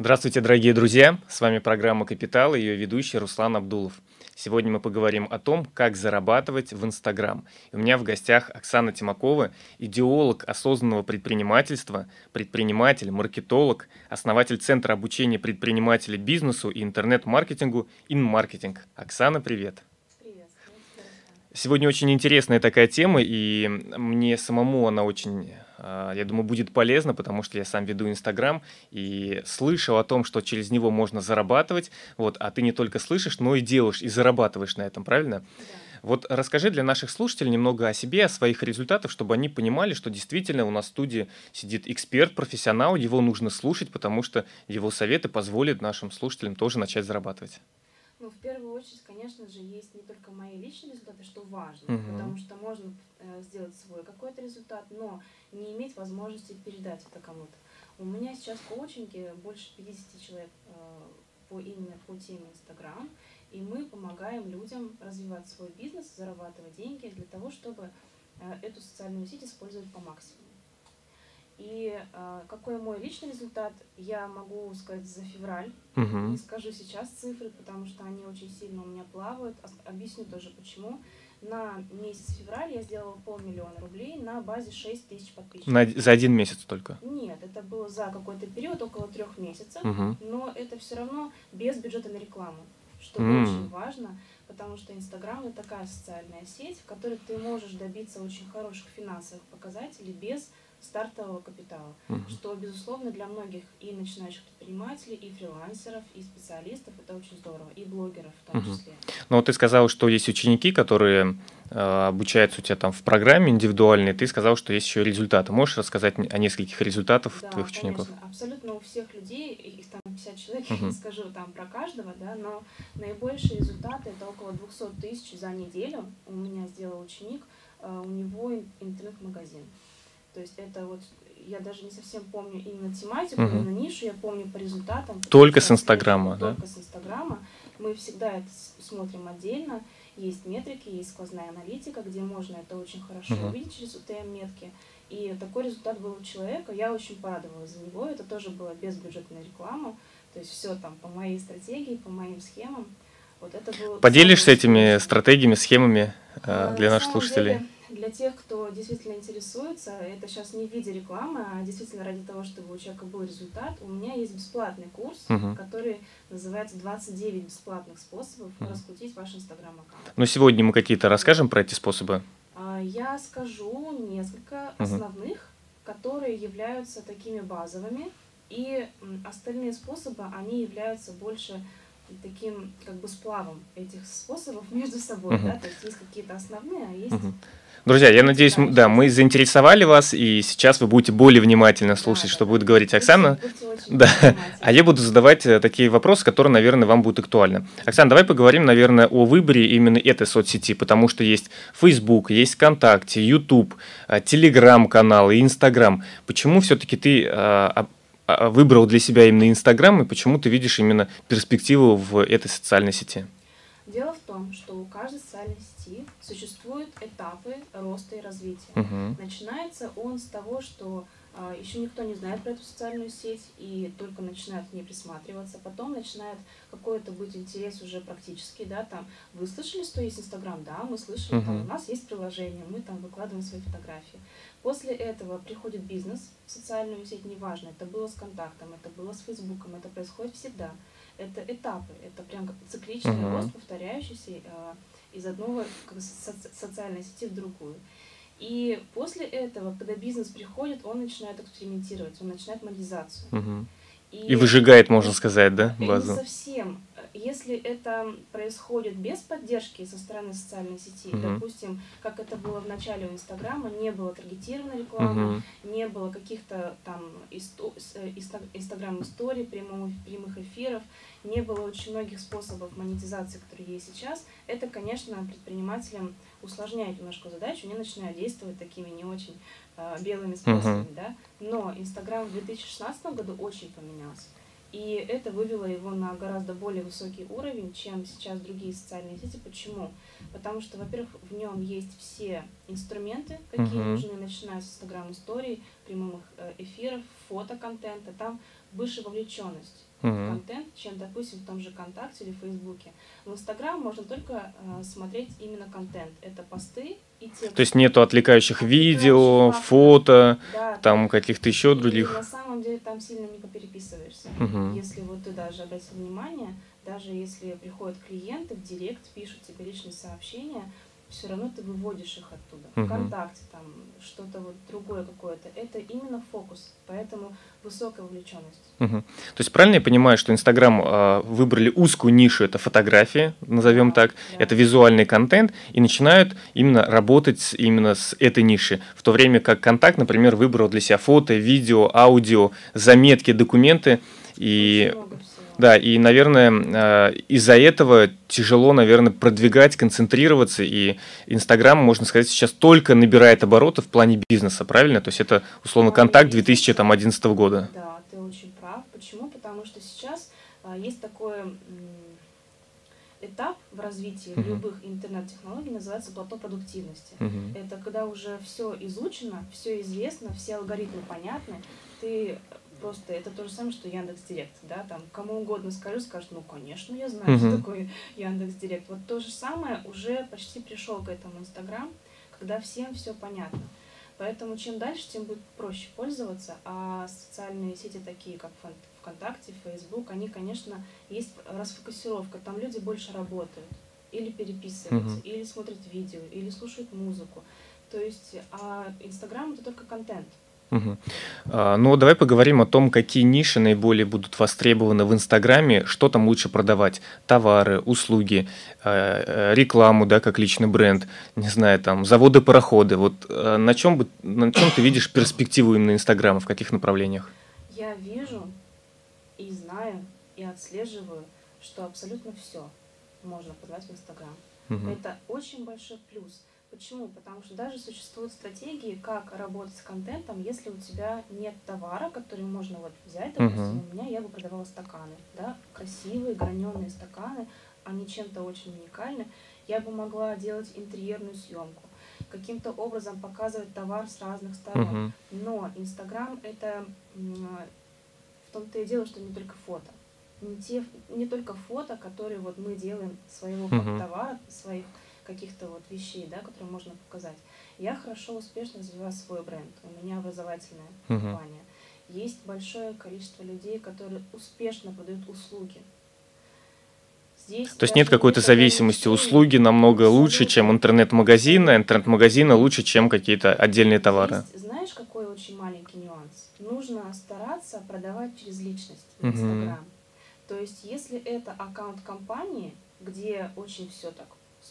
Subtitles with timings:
[0.00, 1.18] Здравствуйте, дорогие друзья!
[1.26, 3.94] С вами программа «Капитал» и ее ведущий Руслан Абдулов.
[4.36, 7.44] Сегодня мы поговорим о том, как зарабатывать в Инстаграм.
[7.72, 9.50] У меня в гостях Оксана Тимакова,
[9.80, 18.86] идеолог осознанного предпринимательства, предприниматель, маркетолог, основатель Центра обучения предпринимателей бизнесу и интернет-маркетингу «Инмаркетинг».
[18.94, 19.82] Оксана, привет!
[21.54, 27.14] Сегодня очень интересная такая тема, и мне самому она очень, а, я думаю, будет полезна,
[27.14, 31.90] потому что я сам веду Инстаграм и слышал о том, что через него можно зарабатывать,
[32.18, 35.40] вот, а ты не только слышишь, но и делаешь, и зарабатываешь на этом, правильно?
[35.40, 35.64] Да.
[36.02, 40.10] Вот расскажи для наших слушателей немного о себе, о своих результатах, чтобы они понимали, что
[40.10, 45.28] действительно у нас в студии сидит эксперт, профессионал, его нужно слушать, потому что его советы
[45.28, 47.60] позволят нашим слушателям тоже начать зарабатывать.
[48.20, 52.12] Ну, в первую очередь, конечно же, есть не только мои личные результаты, что важно, угу.
[52.12, 57.56] потому что можно э, сделать свой какой-то результат, но не иметь возможности передать это кому-то.
[57.96, 61.08] У меня сейчас в коучинге больше 50 человек э,
[61.48, 63.08] по именно по теме Инстаграм,
[63.52, 67.90] и мы помогаем людям развивать свой бизнес, зарабатывать деньги для того, чтобы
[68.40, 70.47] э, эту социальную сеть использовать по максимуму.
[71.58, 75.72] И э, какой мой личный результат, я могу сказать за февраль.
[75.96, 76.16] Угу.
[76.28, 79.56] Не скажу сейчас цифры, потому что они очень сильно у меня плавают.
[79.84, 81.00] Объясню тоже почему.
[81.40, 85.72] На месяц февраль я сделала полмиллиона рублей на базе 6 тысяч подписчиков.
[85.72, 86.98] На, за один месяц только?
[87.02, 89.84] Нет, это было за какой-то период, около трех месяцев.
[89.84, 90.16] Угу.
[90.20, 92.58] Но это все равно без бюджета на рекламу,
[93.00, 93.42] что mm.
[93.42, 98.48] очень важно, потому что Инстаграм это такая социальная сеть, в которой ты можешь добиться очень
[98.48, 100.50] хороших финансовых показателей без
[100.80, 102.20] стартового капитала, угу.
[102.28, 107.84] что, безусловно, для многих и начинающих предпринимателей, и фрилансеров, и специалистов это очень здорово, и
[107.84, 108.70] блогеров в том угу.
[108.70, 108.92] числе.
[109.28, 111.36] Ну вот ты сказал, что есть ученики, которые
[111.70, 115.52] э, обучаются у тебя там в программе индивидуальной, ты сказал, что есть еще результаты.
[115.52, 118.06] Можешь рассказать о нескольких результатах да, твоих учеников?
[118.06, 118.28] Конечно.
[118.28, 120.74] Абсолютно у всех людей, их там 50 человек, угу.
[120.80, 122.62] я не скажу там про каждого, да, но
[122.94, 126.06] наибольшие результаты это около 200 тысяч за неделю.
[126.26, 127.42] У меня сделал ученик,
[127.80, 129.64] э, у него интернет-магазин.
[130.38, 131.00] То есть это вот
[131.48, 133.56] я даже не совсем помню именно тематику, угу.
[133.56, 135.20] именно нишу, я помню по результатам.
[135.22, 136.54] Только с Инстаграма, да?
[136.54, 137.40] Только с Инстаграма.
[137.80, 138.46] Мы всегда это
[138.78, 139.82] смотрим отдельно.
[140.16, 143.48] Есть метрики, есть сквозная аналитика, где можно это очень хорошо угу.
[143.48, 144.70] увидеть через UTM-метки.
[145.10, 146.70] И такой результат был у человека.
[146.70, 148.06] Я очень порадовалась за него.
[148.06, 149.96] Это тоже было без бюджетной рекламы.
[150.34, 152.86] То есть все там по моей стратегии, по моим схемам.
[153.40, 157.54] Вот это было Поделишься этими стратегиями, схемами э, для наших слушателей?
[157.54, 162.22] Деле, для тех, кто действительно интересуется, это сейчас не в виде рекламы, а действительно ради
[162.22, 165.56] того, чтобы у человека был результат, у меня есть бесплатный курс, uh-huh.
[165.56, 166.00] который
[166.30, 168.70] называется «29 бесплатных способов uh-huh.
[168.70, 170.12] раскрутить ваш инстаграм-аккаунт».
[170.16, 172.22] Ну, сегодня мы какие-то расскажем про эти способы?
[172.54, 174.84] А, я скажу несколько uh-huh.
[174.84, 175.50] основных,
[175.84, 178.10] которые являются такими базовыми,
[178.50, 178.88] и
[179.24, 181.62] остальные способы, они являются больше
[182.22, 185.44] таким как бы сплавом этих способов между собой, uh-huh.
[185.44, 187.32] да, то есть есть какие-то основные, а есть uh-huh.
[187.88, 192.26] Друзья, я надеюсь, да, да, мы заинтересовали вас, и сейчас вы будете более внимательно слушать,
[192.26, 193.38] да, что да, будет говорить Оксана.
[193.88, 194.10] Да.
[194.60, 197.66] А я буду задавать э, такие вопросы, которые, наверное, вам будут актуальны.
[197.86, 203.26] Оксана, давай поговорим, наверное, о выборе именно этой соцсети, потому что есть Facebook, есть ВКонтакте,
[203.26, 203.74] YouTube,
[204.08, 206.02] Telegram-канал и Instagram.
[206.26, 207.86] Почему все-таки ты а,
[208.28, 213.26] выбрал для себя именно Инстаграм, и почему ты видишь именно перспективу в этой социальной сети?
[213.86, 218.74] Дело в том, что у каждой социальной сети существуют этапы роста и развития.
[218.74, 219.18] Uh-huh.
[219.18, 223.90] Начинается он с того, что а, еще никто не знает про эту социальную сеть и
[223.96, 225.58] только начинают к ней присматриваться.
[225.64, 226.36] Потом начинает
[226.70, 230.62] какой-то быть интерес уже практически, да, там, вы слышали, что есть Инстаграм?
[230.64, 231.46] Да, мы слышали, uh-huh.
[231.46, 234.20] там, у нас есть приложение, мы там выкладываем свои фотографии.
[234.62, 239.20] После этого приходит бизнес в социальную сеть, неважно, это было с контактом, это было с
[239.20, 240.72] Фейсбуком, это происходит всегда
[241.18, 243.36] это этапы, это прям как цикличный uh-huh.
[243.36, 244.74] рост, повторяющийся э,
[245.12, 247.74] из одного как, со- социальной сети в другую.
[248.38, 253.28] И после этого, когда бизнес приходит, он начинает экспериментировать, он начинает монетизацию.
[253.32, 253.64] Uh-huh.
[254.12, 256.12] И, и выжигает, можно сказать, да, базу?
[256.12, 256.80] Не совсем.
[257.14, 261.34] Если это происходит без поддержки со стороны социальной сети, uh-huh.
[261.34, 265.72] допустим, как это было в начале у Инстаграма, не было таргетированной рекламы, uh-huh.
[265.72, 267.38] не было каких-то там э,
[268.54, 270.82] Инстаграм-историй, прямых эфиров,
[271.24, 277.66] не было очень многих способов монетизации, которые есть сейчас, это, конечно, предпринимателям усложняет немножко задачу,
[277.66, 279.36] они начинают действовать такими не очень
[279.76, 280.94] э, белыми способами, uh-huh.
[280.94, 281.16] да.
[281.40, 284.26] Но Инстаграм в 2016 году очень поменялся.
[284.70, 289.40] И это вывело его на гораздо более высокий уровень, чем сейчас другие социальные сети.
[289.42, 289.90] Почему?
[290.32, 293.92] Потому что, во-первых, в нем есть все инструменты, какие uh-huh.
[293.92, 298.12] нужны, начиная с Инстаграм историй, прямых э, эфиров, фотоконтента.
[298.12, 298.40] Там
[298.72, 300.28] выше вовлеченность uh-huh.
[300.28, 302.92] контент, чем, допустим, в том же ВКонтакте или Фейсбуке.
[303.24, 306.12] В Инстаграм можно только э, смотреть именно контент.
[306.20, 306.98] Это посты.
[307.54, 312.16] То есть нету отвлекающих, видео, фото, да, там каких-то еще других.
[312.18, 314.28] На самом деле там сильно не попереписываешься.
[314.38, 314.76] Uh-huh.
[314.76, 316.54] Если вот ты даже обратил внимание,
[316.86, 320.72] даже если приходят клиенты в директ, пишут тебе личные сообщения,
[321.08, 322.68] все равно ты выводишь их оттуда.
[322.76, 322.86] Угу.
[322.86, 323.62] Вконтакте, там
[324.00, 325.48] что-то вот другое какое-то.
[325.54, 328.62] Это именно фокус, поэтому высокая вовлеченность.
[328.78, 329.00] Угу.
[329.00, 334.02] То есть правильно я понимаю, что Инстаграм э, выбрали узкую нишу, это фотографии, назовем да,
[334.02, 334.44] так, да.
[334.44, 339.60] это визуальный контент, и начинают именно работать именно с этой ниши, в то время как
[339.60, 344.00] Контакт, например, выбрал для себя фото, видео, аудио, заметки, документы,
[344.36, 345.18] и Очень много
[345.58, 350.96] да, и, наверное, э, из-за этого тяжело, наверное, продвигать, концентрироваться, и
[351.26, 355.00] Инстаграм, можно сказать, сейчас только набирает обороты в плане бизнеса, правильно?
[355.00, 357.68] То есть это, условно, контакт 2011 года.
[357.74, 358.84] Да, ты очень прав.
[358.92, 359.28] Почему?
[359.30, 360.30] Потому что сейчас
[360.62, 361.34] а, есть такой
[363.20, 364.48] этап в развитии uh-huh.
[364.48, 367.14] любых интернет-технологий, называется плато продуктивности.
[367.18, 367.58] Uh-huh.
[367.58, 371.56] Это когда уже все изучено, все известно, все алгоритмы понятны,
[372.00, 372.38] ты
[372.80, 376.42] просто это то же самое, что Яндекс Директ, да, там кому угодно скажу, скажут, ну,
[376.42, 377.38] конечно, я знаю, uh-huh.
[377.38, 378.88] что такое Яндекс Директ.
[378.88, 381.90] Вот то же самое уже почти пришел к этому Инстаграм,
[382.38, 383.60] когда всем все понятно.
[384.16, 388.50] Поэтому чем дальше, тем будет проще пользоваться, а социальные сети такие, как
[389.00, 393.68] ВКонтакте, Фейсбук, они, конечно, есть расфокусировка, там люди больше работают,
[394.10, 395.22] или переписываются, uh-huh.
[395.22, 397.44] или смотрят видео, или слушают музыку.
[397.90, 400.28] То есть, а Инстаграм это только контент.
[400.70, 400.96] Угу.
[401.46, 406.48] Ну, давай поговорим о том, какие ниши наиболее будут востребованы в Инстаграме, что там лучше
[406.50, 408.46] продавать, товары, услуги,
[408.84, 412.96] а, э, рекламу, да, как личный бренд, не знаю, там, заводы, пароходы.
[412.96, 417.30] Вот а, на чем, бы, на чем ты видишь перспективу именно Инстаграма, в каких направлениях?
[417.70, 418.46] Я вижу
[419.38, 420.04] и знаю,
[420.36, 421.24] и отслеживаю,
[421.62, 422.68] что абсолютно все
[423.22, 424.36] можно продавать в Инстаграм.
[424.68, 424.90] Угу.
[424.90, 426.42] Это очень большой плюс.
[426.70, 427.08] Почему?
[427.08, 432.44] Потому что даже существуют стратегии, как работать с контентом, если у тебя нет товара, который
[432.44, 433.34] можно вот взять.
[433.34, 433.90] Допустим, uh-huh.
[433.90, 437.48] у меня я бы продавала стаканы, да, красивые граненые стаканы,
[437.84, 439.26] они чем-то очень уникальны.
[439.66, 441.82] Я бы могла делать интерьерную съемку,
[442.30, 444.88] каким-то образом показывать товар с разных сторон.
[444.88, 445.12] Uh-huh.
[445.30, 446.84] Но Инстаграм это
[447.14, 449.90] в том-то и дело, что не только фото.
[450.42, 453.98] Не, те, не только фото, которые вот мы делаем своего uh-huh.
[453.98, 454.84] товара, своих
[455.28, 457.36] каких-то вот вещей, да, которые можно показать.
[457.78, 459.74] Я хорошо, успешно развиваю свой бренд.
[459.84, 461.20] У меня образовательная uh-huh.
[461.20, 461.60] компания.
[462.08, 465.82] Есть большое количество людей, которые успешно продают услуги.
[467.46, 469.06] Здесь То есть нет какой-то зависимости.
[469.06, 474.44] Услуги намного лучше, чем интернет-магазин, а интернет-магазины лучше, чем какие-то отдельные товары.
[474.48, 476.50] Здесь, знаешь, какой очень маленький нюанс?
[476.58, 479.84] Нужно стараться продавать через личность в Инстаграм.
[479.84, 480.48] Uh-huh.
[480.48, 484.26] То есть, если это аккаунт компании, где очень все так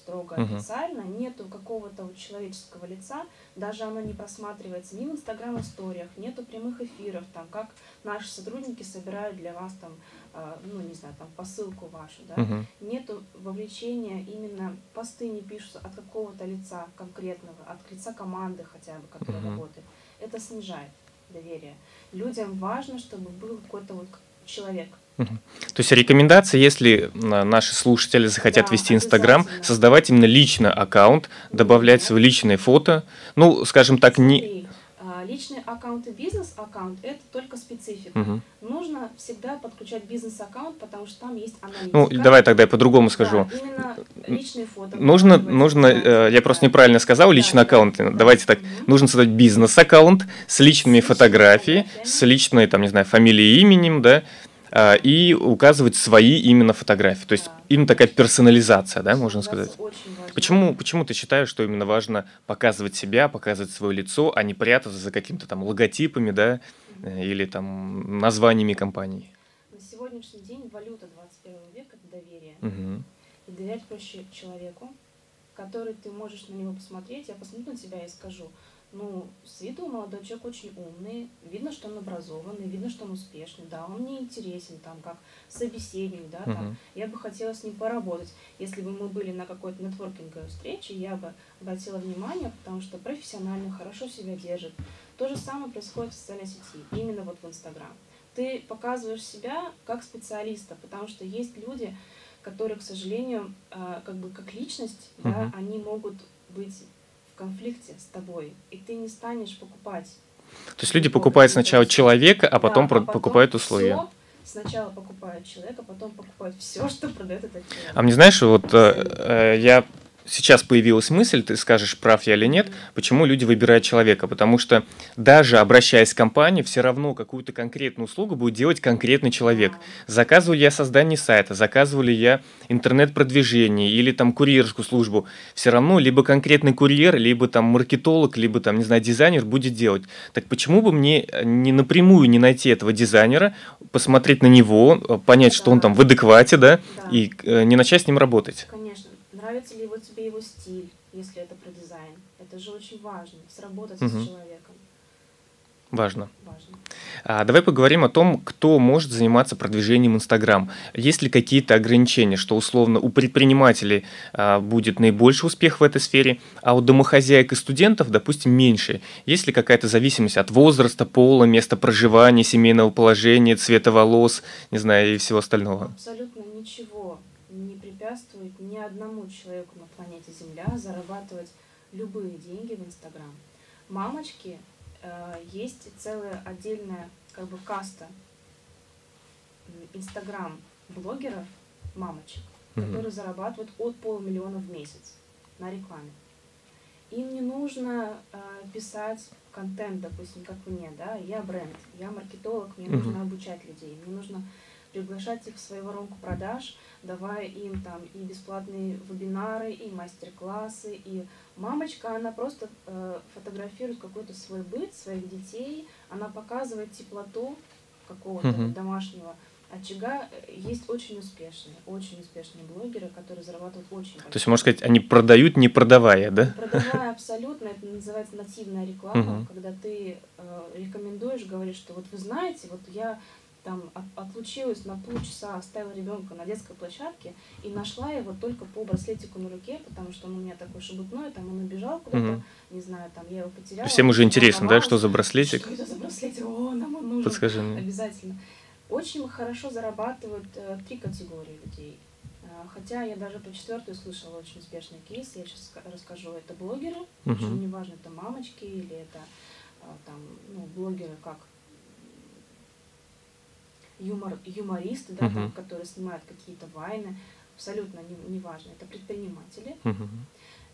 [0.08, 0.56] строго uh-huh.
[0.56, 3.26] официально, нету какого-то вот человеческого лица,
[3.58, 7.68] даже оно не просматривается ни в Инстаграм историях, нету прямых эфиров, там, как
[8.06, 9.92] наши сотрудники собирают для вас там,
[10.34, 12.64] э, ну, не знаю, там, посылку вашу, да, uh-huh.
[12.80, 19.08] нету вовлечения, именно посты не пишутся от какого-то лица конкретного, от лица команды хотя бы,
[19.12, 19.52] которая uh-huh.
[19.52, 19.86] работает.
[20.22, 20.92] Это снижает
[21.30, 21.76] доверие.
[22.14, 24.08] Людям важно, чтобы был какой-то вот
[24.48, 24.88] человек,
[25.18, 31.30] то есть рекомендация, если а, наши слушатели захотят да, вести Инстаграм, создавать именно лично аккаунт,
[31.52, 33.04] добавлять свои личные фото,
[33.36, 34.67] ну, скажем так, не...
[35.28, 38.18] Личный аккаунт и бизнес-аккаунт– это только специфика.
[38.18, 38.42] Угу.
[38.62, 41.98] Нужно всегда подключать бизнес-аккаунт, потому что там есть аналитика.
[41.98, 43.48] Ну, давай тогда я по-другому скажу.
[43.52, 43.96] Да, именно
[44.28, 44.98] личные фото.
[44.98, 47.98] Нужно, нужно э, я просто неправильно сказал, личный да, аккаунт.
[47.98, 48.68] Да, Давайте так, угу.
[48.88, 54.24] нужно создать бизнес-аккаунт с личными с фотографиями, с личной, там, не знаю, фамилией, именем, да,
[55.04, 57.26] и указывать свои именно фотографии.
[57.26, 57.62] То есть да.
[57.70, 59.72] именно такая персонализация, да, можно сказать.
[60.34, 64.98] Почему, почему ты считаешь, что именно важно показывать себя, показывать свое лицо, а не прятаться
[64.98, 66.62] за какими-то там логотипами, да, mm
[67.24, 69.32] или там названиями компаний?
[69.72, 72.56] На сегодняшний день валюта 21 века– это доверие.
[72.62, 73.04] Угу.
[73.48, 74.92] И доверять проще человеку,
[75.54, 78.52] который ты можешь на него посмотреть, я посмотрю на тебя и скажу–
[78.94, 83.66] ну, с виду молодой человек очень умный, видно, что он образованный, видно, что он успешный,
[83.70, 85.18] да, он мне интересен, там, как
[85.50, 86.76] собеседник, да, там, uh-huh.
[86.96, 88.34] я бы хотела с ним поработать.
[88.60, 93.72] Если бы мы были на какой-то нетворкинговой встрече, я бы обратила внимание, потому что профессионально,
[93.72, 94.74] хорошо себя держит.
[95.18, 97.92] То же самое происходит в социальной сети, именно вот в Инстаграм.
[98.36, 101.96] Ты показываешь себя как специалиста, потому что есть люди,
[102.42, 105.24] которые, к сожалению, а, как бы как личность, uh-huh.
[105.24, 106.16] да, они могут
[106.50, 106.84] быть
[107.38, 110.08] конфликте с тобой, и ты не станешь покупать
[110.76, 113.94] То есть люди покупают сначала человека, а потом, да, а потом покупают услуги.
[113.94, 114.10] Все,
[114.44, 117.92] сначала покупают человека, потом покупают все, что продает этот человек.
[117.94, 119.86] А мне знаешь, вот э, э, я
[120.28, 124.28] сейчас появилась мысль, ты скажешь, прав я или нет, почему люди выбирают человека.
[124.28, 124.84] Потому что
[125.16, 129.74] даже обращаясь к компании, все равно какую-то конкретную услугу будет делать конкретный человек.
[130.08, 136.00] Заказывал ли я создание сайта, заказывал ли я интернет-продвижение или там курьерскую службу, все равно
[136.00, 140.04] либо конкретный курьер, либо там маркетолог, либо там, не знаю, дизайнер будет делать.
[140.34, 143.56] Так почему бы мне не напрямую не найти этого дизайнера,
[143.92, 147.10] посмотреть на него, понять, что он там в адеквате, да, Да.
[147.12, 148.68] и э, не начать с ним работать?
[148.70, 149.07] Конечно.
[149.48, 152.16] Нравится ли вот тебе его стиль, если это про дизайн?
[152.38, 154.26] Это же очень важно, сработать Мгм.
[154.26, 154.76] с человеком.
[155.90, 156.30] Важно.
[156.44, 156.78] Важно.
[157.24, 160.70] А, давай поговорим о том, кто может заниматься продвижением Инстаграм.
[160.94, 166.42] Есть ли какие-то ограничения, что условно у предпринимателей а, будет наибольший успех в этой сфере,
[166.62, 169.00] а у домохозяек и студентов, допустим, меньше?
[169.26, 175.16] Есть ли какая-то зависимость от возраста, пола, места проживания, семейного положения, цвета волос, не знаю,
[175.16, 175.86] и всего остального?
[175.86, 177.22] Абсолютно ничего
[178.08, 181.52] препятствует ни одному человеку на планете Земля зарабатывать
[181.92, 183.36] любые деньги в Инстаграм.
[183.90, 184.60] Мамочки,
[185.02, 188.08] э, есть целая отдельная как бы каста
[189.94, 191.46] Инстаграм-блогеров,
[191.96, 192.44] мамочек,
[192.76, 192.86] Мгм.
[192.88, 195.16] которые зарабатывают от полумиллиона в месяц
[195.60, 196.12] на рекламе.
[197.12, 198.38] Им не нужно э,
[198.74, 202.98] писать контент, допустим, как мне, да, я бренд, я маркетолог, мне Мгм.
[202.98, 204.44] нужно обучать людей, мне нужно
[204.94, 211.26] приглашать их в свою воронку продаж, давая им там и бесплатные вебинары, и мастер-классы, и
[211.56, 217.56] мамочка, она просто э, фотографирует какой-то свой быт, своих детей, она показывает теплоту
[218.08, 219.36] какого-то вот домашнего
[219.70, 220.28] очага.
[220.48, 225.58] Есть очень успешные, очень успешные блогеры, которые зарабатывают очень То есть, можно сказать, они продают,
[225.58, 226.54] не продавая, да?
[226.56, 232.68] Продавая абсолютно, это называется нативная реклама, когда ты э, рекомендуешь, говоришь, что вот вы знаете,
[232.72, 233.20] вот я
[233.64, 237.34] там от- отлучилась на полчаса, оставила ребенка на детской площадке
[237.64, 241.32] и нашла его только по браслетику на руке, потому что он у меня такой шебутной,
[241.32, 242.44] там он убежал куда-то, Мгм.
[242.72, 243.90] не знаю, там я его потеряла.
[243.90, 245.62] Всем уже интересно, да, что за браслетик?
[245.66, 246.46] Что это за браслетик?
[246.46, 247.24] О, нам он нужен.
[247.26, 247.80] Подскажи мне.
[247.80, 248.40] Обязательно.
[248.90, 252.00] Очень хорошо зарабатывают э, три категории людей.
[252.44, 256.32] Э, Хотя я даже про четвертую слышала очень успешный кейс, я сейчас расскажу.
[256.32, 257.62] Это блогеры, причем Мгм.
[257.64, 259.20] неважно, это мамочки или это
[259.82, 260.16] э, там,
[260.56, 261.38] ну, блогеры как
[264.00, 265.52] юмор, юмористы, да, там, Мгм.
[265.52, 267.16] которые снимают какие-то вайны,
[267.56, 268.72] абсолютно не, неважно.
[268.72, 270.26] Это предприниматели, Мгм.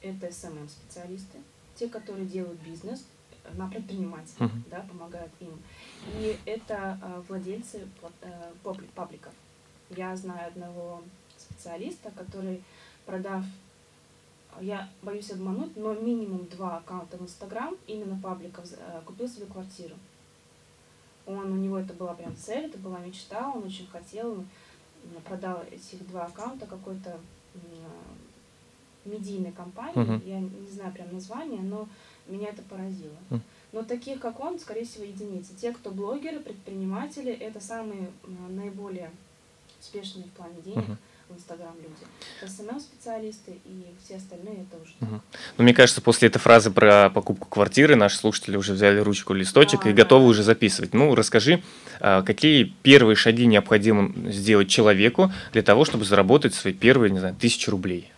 [0.02, 1.40] это СММ-специалисты,
[1.76, 3.06] те, которые делают бизнес
[3.46, 4.64] э, на предпринимателей, Мгм.
[4.70, 5.60] да, помогают им.
[6.20, 7.88] И это э, владельцы
[8.22, 9.34] э, пабли- пабликов.
[9.90, 11.02] Я знаю одного
[11.38, 12.62] специалиста, который,
[13.06, 13.44] продав,
[14.62, 19.96] я боюсь обмануть, но минимум два аккаунта в Инстаграм, именно пабликов, э, купил себе квартиру.
[21.26, 25.22] Он, у него это была прям цель, это была мечта, он очень хотел, он м,
[25.24, 27.20] продал этих два аккаунта какой-то
[29.06, 30.22] медийной компании, Мгм.
[30.26, 31.88] я не знаю прям название, но
[32.28, 33.18] меня это поразило.
[33.30, 33.42] Мгм.
[33.74, 35.56] Но таких, как он, скорее всего, единицы.
[35.56, 38.12] Те, кто блогеры, предприниматели, это самые
[38.50, 39.12] наиболее
[39.80, 40.98] успешные в плане денег Мгм.
[41.34, 42.52] В Инстаграм люди.
[42.52, 45.10] СММ-специалисты и все остальные это уже так.
[45.58, 49.84] Ну, мне кажется, после этой фразы про покупку квартиры наши слушатели уже взяли ручку, листочек
[49.84, 50.04] Да, и да.
[50.04, 50.94] готовы уже записывать.
[50.94, 51.62] Ну, расскажи,
[52.00, 57.36] а, какие первые шаги необходимо сделать человеку для того, чтобы заработать свои первые, не знаю,
[57.36, 58.12] тысячи рублей?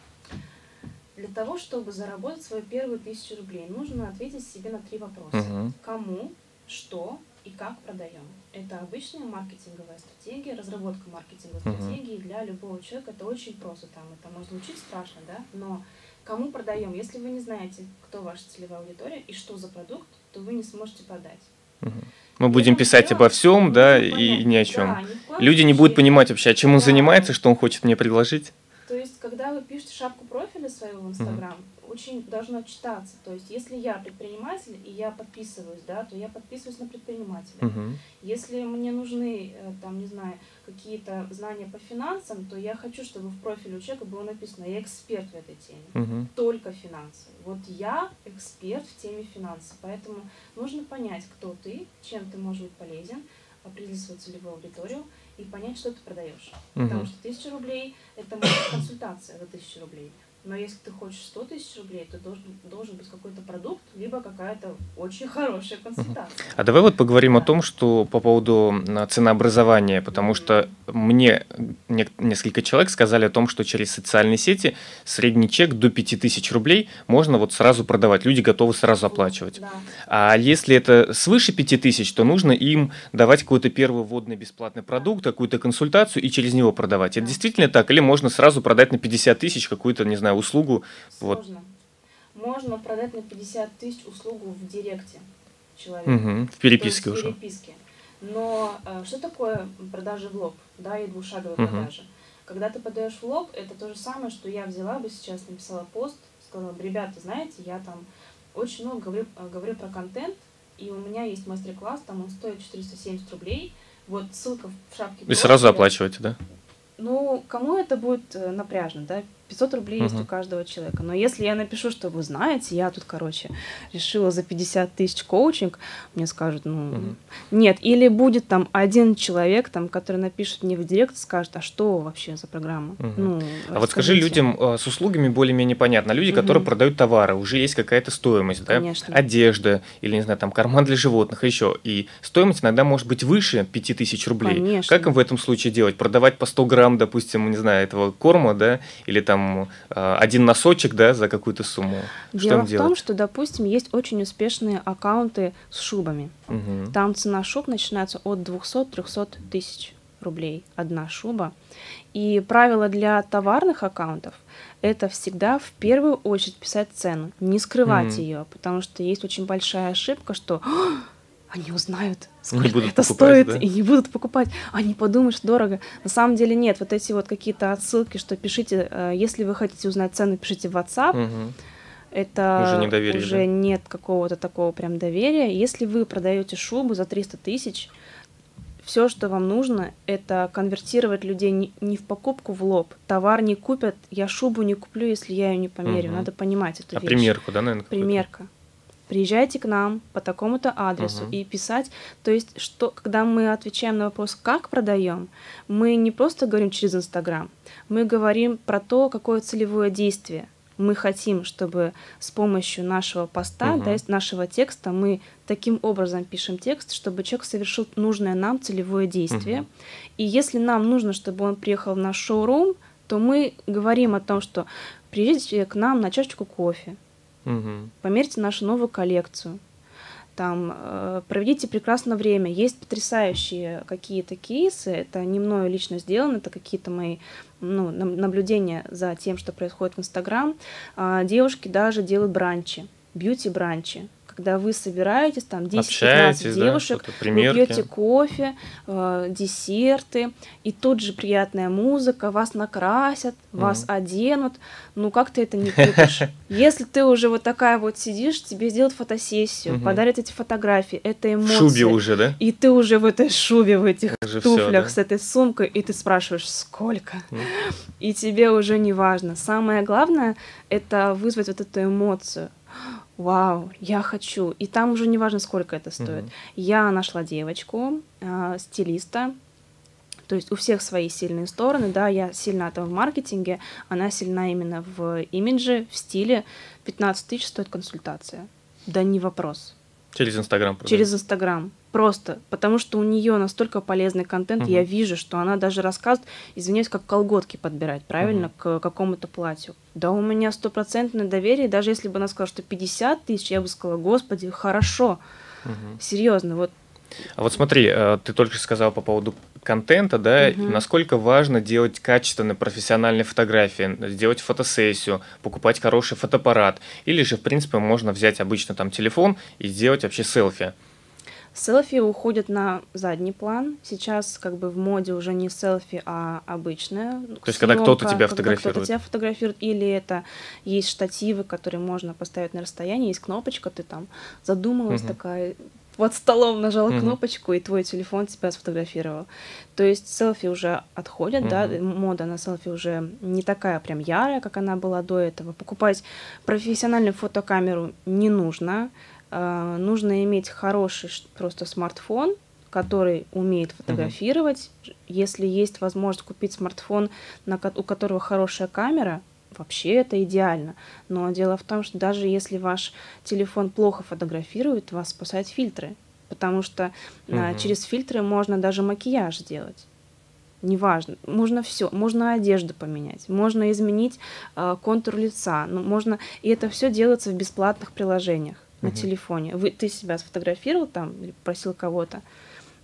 [1.15, 5.37] Для того, чтобы заработать свою первую тысячу рублей, нужно ответить себе на три вопроса.
[5.37, 5.73] Мгм.
[5.81, 6.31] Кому,
[6.67, 8.23] что и как продаем.
[8.53, 11.81] Это обычная маркетинговая стратегия, разработка маркетинговой Мгм.
[11.81, 13.11] стратегии для любого человека.
[13.11, 13.87] Это очень просто.
[13.87, 15.37] Там это может звучить страшно, да?
[15.53, 15.83] Но
[16.23, 16.93] кому продаем?
[16.93, 20.63] Если вы не знаете, кто ваша целевая аудитория и что за продукт, то вы не
[20.63, 21.39] сможете продать.
[21.81, 22.03] Мгм.
[22.39, 24.97] Мы будем писать обо всем, да, и понять- ни о чем.
[25.29, 26.85] Да, Люди не будут понимать вообще, чем он Да.
[26.85, 28.53] занимается, что он хочет мне предложить.
[28.87, 31.55] То есть, когда вы пишете шапку профиля своего в Инстаграм,
[31.95, 33.15] очень должно читаться.
[33.23, 37.57] То есть, если я предприниматель и я подписываюсь, да, то я подписываюсь на предпринимателя.
[37.61, 37.97] Мгм.
[38.21, 43.29] Если мне нужны, э, там, не знаю, какие-то знания по финансам, то я хочу, чтобы
[43.29, 45.85] в профиле у человека было написано «Я эксперт в этой теме».
[45.93, 46.29] Мгм.
[46.35, 47.27] Только финансы.
[47.45, 49.77] Вот я эксперт в теме финансов.
[49.81, 53.23] Поэтому нужно понять, кто ты, чем ты можешь быть полезен,
[53.63, 55.03] определить свою целевую аудиторию
[55.37, 56.51] и понять, что ты продаешь.
[56.73, 57.07] Потому Мгм.
[57.07, 60.11] что тысяча рублей это может консультация за тысячу рублей.
[60.45, 64.75] Но если ты хочешь 100 тысяч рублей, то должен, должен быть какой-то продукт, либо какая-то
[64.95, 66.45] очень хорошая консультация.
[66.55, 67.39] А давай вот поговорим да.
[67.39, 71.45] о том, что по поводу ценообразования, потому что мне
[71.87, 77.37] несколько человек сказали о том, что через социальные сети средний чек до 5000 рублей можно
[77.37, 79.59] вот сразу продавать, люди готовы сразу оплачивать.
[79.59, 79.71] Да.
[80.07, 85.59] А если это свыше 5000, то нужно им давать какой-то первый вводный бесплатный продукт, какую-то
[85.59, 87.17] консультацию и через него продавать.
[87.17, 87.89] Это действительно так?
[87.91, 90.83] Или можно сразу продать на 50 тысяч какую-то, не знаю, услугу.
[91.17, 91.61] Сложно.
[92.35, 92.45] Вот.
[92.45, 95.19] Можно продать на 50 тысяч услугу в директе
[95.77, 96.09] человека.
[96.09, 97.29] Угу, в переписке уже.
[97.29, 97.73] В переписке.
[98.33, 101.67] Но э, что такое продажи в лоб, да, и двушаговые угу.
[101.67, 102.03] продажи?
[102.45, 105.85] Когда ты подаешь в лоб, это то же самое, что я взяла бы сейчас, написала
[105.93, 106.17] пост,
[106.47, 108.05] сказала бы, ребята, знаете, я там
[108.53, 110.35] очень много говорю, э, говорю про контент,
[110.77, 113.73] и у меня есть мастер-класс, там он стоит 470 рублей,
[114.07, 115.25] вот ссылка в шапке.
[115.25, 116.35] И сразу оплачиваете, да?
[116.97, 119.23] Ну, кому это будет э, напряжно, да?
[119.47, 120.03] 500 рублей uh-huh.
[120.03, 121.03] есть у каждого человека.
[121.03, 123.51] Но если я напишу, что вы знаете, я тут, короче,
[123.93, 125.79] решила за 50 тысяч коучинг,
[126.15, 127.15] мне скажут, ну, uh-huh.
[127.51, 127.77] нет.
[127.81, 132.37] Или будет там один человек, там, который напишет мне в директ, скажет, а что вообще
[132.37, 132.95] за программа?
[132.95, 133.13] Uh-huh.
[133.17, 136.11] Ну, а вот скажи людям э, с услугами более-менее понятно.
[136.11, 136.35] Люди, uh-huh.
[136.35, 138.75] которые продают товары, уже есть какая-то стоимость, да?
[138.75, 139.13] Конечно.
[139.13, 141.77] Одежда или, не знаю, там, карман для животных, еще.
[141.83, 144.55] И стоимость иногда может быть выше 5000 рублей.
[144.55, 144.97] Конечно.
[144.97, 145.97] Как им в этом случае делать?
[145.97, 150.45] Продавать по 100 грамм, допустим, не знаю, этого корма, да, или там там э, один
[150.45, 152.01] носочек, да, за какую-то сумму.
[152.33, 156.29] Дело что в том, что, допустим, есть очень успешные аккаунты с шубами.
[156.47, 156.91] Угу.
[156.93, 161.53] Там цена шуб начинается от 200-300 тысяч рублей одна шуба.
[162.13, 164.33] И правило для товарных аккаунтов
[164.81, 169.45] это всегда в первую очередь писать цену, не скрывать mm ее, потому что есть очень
[169.45, 170.61] большая ошибка, что
[171.55, 173.57] они узнают, сколько будут это стоит, да?
[173.57, 174.49] и не будут покупать.
[174.71, 175.79] Они подумают, что дорого.
[176.03, 176.79] На самом деле нет.
[176.79, 180.75] Вот эти вот какие-то отсылки, что пишите, э, если вы хотите узнать цену, пишите в
[180.75, 181.11] WhatsApp.
[181.11, 181.53] Угу.
[182.11, 183.45] Это уже, не доверие, уже да?
[183.45, 185.57] нет какого-то такого прям доверия.
[185.57, 187.89] Если вы продаете шубу за 300 тысяч,
[188.83, 192.93] все, что вам нужно, это конвертировать людей не, не в покупку в лоб.
[193.07, 196.09] Товар не купят, я шубу не куплю, если я ее не померю.
[196.09, 196.17] Угу.
[196.17, 197.07] Надо понимать эту а вещь.
[197.07, 197.85] примерку, да, наверное?
[197.85, 198.47] Примерка
[199.07, 201.31] приезжайте к нам по такому-то адресу uh-huh.
[201.31, 201.91] и писать.
[202.23, 205.29] То есть, что, когда мы отвечаем на вопрос, как продаем,
[205.67, 207.49] мы не просто говорим через Инстаграм,
[207.89, 210.47] мы говорим про то, какое целевое действие.
[210.77, 213.85] Мы хотим, чтобы с помощью нашего поста, uh-huh.
[213.85, 219.59] да, нашего текста, мы таким образом пишем текст, чтобы человек совершил нужное нам целевое действие.
[219.59, 219.65] Uh-huh.
[220.17, 222.75] И если нам нужно, чтобы он приехал в наш шоурум,
[223.07, 224.65] то мы говорим о том, что
[225.11, 226.97] приезжайте к нам на чашечку кофе,
[227.45, 227.89] Угу.
[228.01, 229.59] Померьте нашу новую коллекцию.
[230.35, 232.51] Там э, проведите прекрасное время.
[232.51, 234.91] Есть потрясающие какие-то кейсы.
[234.91, 237.17] Это не мною лично сделано, это какие-то мои
[237.61, 240.55] ну, наблюдения за тем, что происходит в Инстаграм.
[240.97, 247.83] Э, девушки даже делают бранчи, бьюти-бранчи когда вы собираетесь, там 10-15 девушек, да, вы пьете
[247.83, 250.31] кофе, э, десерты,
[250.63, 254.55] и тут же приятная музыка, вас накрасят, mm вас оденут.
[254.95, 256.19] Ну как ты это не купишь?
[256.49, 261.55] Если ты уже вот такая вот сидишь, тебе сделают фотосессию, подарят эти фотографии, это эмоции.
[261.55, 262.33] В шубе уже, да?
[262.39, 264.89] И ты уже в этой шубе, в этих уже туфлях, да?
[264.89, 267.17] с этой сумкой, и ты спрашиваешь, сколько?
[267.31, 267.39] mm
[268.01, 269.37] И тебе уже не важно.
[269.37, 270.35] Самое главное—
[270.69, 272.49] это вызвать вот эту эмоцию
[273.17, 274.51] вау, я хочу.
[274.59, 276.25] И там уже не важно, сколько это стоит.
[276.25, 276.31] Mm-hmm.
[276.55, 279.33] Я нашла девочку, э, стилиста.
[280.27, 284.51] То есть у всех свои сильные стороны, да, я сильна там в маркетинге, она сильна
[284.51, 286.43] именно в имидже, в стиле.
[286.85, 288.47] 15 тысяч стоит консультация.
[288.87, 289.75] Да не вопрос.
[290.15, 290.77] Через Инстаграм.
[290.85, 291.71] Через Инстаграм.
[291.91, 292.39] Просто.
[292.49, 294.71] Потому что у нее настолько полезный контент, угу.
[294.71, 298.53] я вижу, что она даже рассказывает, извиняюсь, как колготки подбирать, правильно, угу.
[298.57, 299.75] к какому-то платью.
[299.93, 303.67] Да у меня стопроцентное доверие, даже если бы она сказала, что 50 тысяч, я бы
[303.67, 305.19] сказала, господи, хорошо.
[305.65, 305.99] Угу.
[305.99, 306.71] Серьезно, вот
[307.35, 310.69] а вот смотри, э, ты только сказал по поводу контента, да, угу.
[310.69, 317.79] насколько важно делать качественные профессиональные фотографии, сделать фотосессию, покупать хороший фотоаппарат, или же, в принципе,
[317.79, 320.73] можно взять обычно там телефон и сделать вообще селфи.
[321.55, 323.77] Селфи уходят на задний план.
[323.81, 327.21] Сейчас как бы в моде уже не селфи, а обычное.
[327.21, 328.63] То есть, когда кто-то тебя фотографирует.
[328.63, 330.25] Когда кто-то тебя фотографирует, или это
[330.65, 334.07] есть штативы, которые можно поставить на расстоянии, есть кнопочка, ты там
[334.43, 335.07] задумалась угу.
[335.07, 335.55] такая,
[335.97, 336.99] под столом нажала mm-hmm.
[336.99, 339.27] кнопочку, и твой телефон тебя сфотографировал.
[339.75, 341.79] То есть селфи уже отходят, mm-hmm.
[341.79, 345.53] да, мода на селфи уже не такая прям ярая, как она была до этого.
[345.53, 346.03] Покупать
[346.45, 348.89] профессиональную фотокамеру не нужно.
[349.31, 352.35] Uh, нужно иметь хороший просто смартфон,
[352.69, 354.69] который умеет фотографировать.
[354.83, 354.93] Угу.
[355.07, 357.09] Если есть возможность купить смартфон,
[357.45, 359.21] на, у которого хорошая камера,
[359.57, 360.75] вообще это идеально.
[361.09, 365.95] Но дело в том, что даже если ваш телефон плохо фотографирует, вас спасают фильтры.
[366.29, 366.91] Потому что
[367.27, 367.37] угу.
[367.37, 369.85] а, через фильтры можно даже макияж сделать
[370.65, 374.19] неважно, можно все, можно одежду поменять, можно изменить
[374.55, 378.97] э, контур лица, ну, можно, и это все делается в бесплатных приложениях на угу.
[378.97, 379.55] телефоне.
[379.55, 382.21] Вы, ты себя сфотографировал там или просил кого-то,